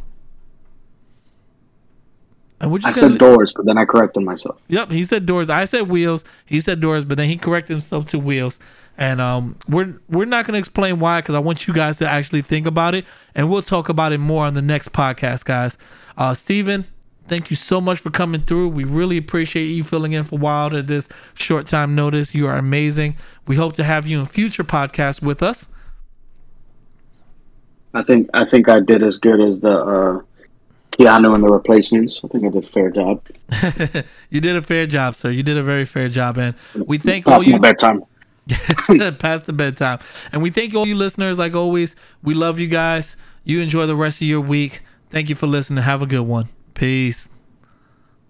and 2.63 2.71
we're 2.71 2.77
just 2.77 2.97
I 2.97 3.09
said 3.09 3.17
doors, 3.17 3.51
but 3.53 3.65
then 3.65 3.77
I 3.77 3.83
corrected 3.83 4.23
myself. 4.23 4.57
Yep, 4.69 4.89
he 4.91 5.03
said 5.03 5.25
doors. 5.25 5.49
I 5.49 5.65
said 5.65 5.89
wheels. 5.89 6.23
He 6.45 6.61
said 6.61 6.79
doors, 6.79 7.03
but 7.03 7.17
then 7.17 7.27
he 7.27 7.35
corrected 7.35 7.71
himself 7.71 8.05
to 8.11 8.17
wheels. 8.17 8.57
And 8.97 9.19
um, 9.19 9.57
we're 9.67 9.99
we're 10.07 10.23
not 10.23 10.45
going 10.45 10.53
to 10.53 10.59
explain 10.59 11.01
why 11.01 11.19
because 11.19 11.35
I 11.35 11.39
want 11.39 11.67
you 11.67 11.73
guys 11.73 11.97
to 11.97 12.07
actually 12.07 12.41
think 12.41 12.65
about 12.65 12.95
it, 12.95 13.03
and 13.35 13.49
we'll 13.49 13.63
talk 13.63 13.89
about 13.89 14.13
it 14.13 14.19
more 14.19 14.45
on 14.45 14.53
the 14.53 14.61
next 14.61 14.93
podcast, 14.93 15.43
guys. 15.43 15.77
Uh, 16.17 16.33
Steven, 16.33 16.85
thank 17.27 17.49
you 17.49 17.57
so 17.57 17.81
much 17.81 17.99
for 17.99 18.09
coming 18.09 18.39
through. 18.39 18.69
We 18.69 18.85
really 18.85 19.17
appreciate 19.17 19.65
you 19.65 19.83
filling 19.83 20.13
in 20.13 20.23
for 20.23 20.39
Wild 20.39 20.73
at 20.73 20.87
this 20.87 21.09
short 21.33 21.65
time 21.65 21.95
notice. 21.95 22.33
You 22.33 22.47
are 22.47 22.55
amazing. 22.55 23.17
We 23.45 23.57
hope 23.57 23.73
to 23.73 23.83
have 23.83 24.07
you 24.07 24.21
in 24.21 24.25
future 24.25 24.63
podcasts 24.63 25.21
with 25.21 25.43
us. 25.43 25.67
I 27.93 28.03
think 28.03 28.29
I 28.33 28.45
think 28.45 28.69
I 28.69 28.79
did 28.79 29.03
as 29.03 29.17
good 29.17 29.41
as 29.41 29.59
the 29.59 29.73
uh, 29.73 30.21
Keanu 30.93 31.33
and 31.33 31.43
the 31.43 31.47
replacements. 31.49 32.21
I 32.23 32.27
think 32.27 32.45
I 32.45 32.49
did 32.49 32.65
a 32.65 32.67
fair 32.67 32.89
job. 32.89 33.21
you 34.29 34.41
did 34.41 34.55
a 34.55 34.61
fair 34.61 34.85
job, 34.85 35.15
sir. 35.15 35.31
You 35.31 35.43
did 35.43 35.57
a 35.57 35.63
very 35.63 35.85
fair 35.85 36.09
job, 36.09 36.37
and 36.37 36.55
we 36.75 36.97
thank 36.97 37.25
Past 37.25 37.45
all 37.45 37.51
you. 37.51 37.59
bedtime. 37.59 38.03
Past 39.19 39.45
the 39.45 39.53
bedtime, 39.53 39.99
and 40.31 40.41
we 40.41 40.49
thank 40.49 40.75
all 40.75 40.87
you 40.87 40.95
listeners. 40.95 41.37
Like 41.37 41.53
always, 41.53 41.95
we 42.21 42.33
love 42.33 42.59
you 42.59 42.67
guys. 42.67 43.15
You 43.43 43.59
enjoy 43.59 43.85
the 43.85 43.95
rest 43.95 44.21
of 44.21 44.27
your 44.27 44.41
week. 44.41 44.81
Thank 45.09 45.29
you 45.29 45.35
for 45.35 45.47
listening. 45.47 45.83
Have 45.83 46.01
a 46.01 46.07
good 46.07 46.21
one. 46.21 46.49
Peace. 46.73 47.29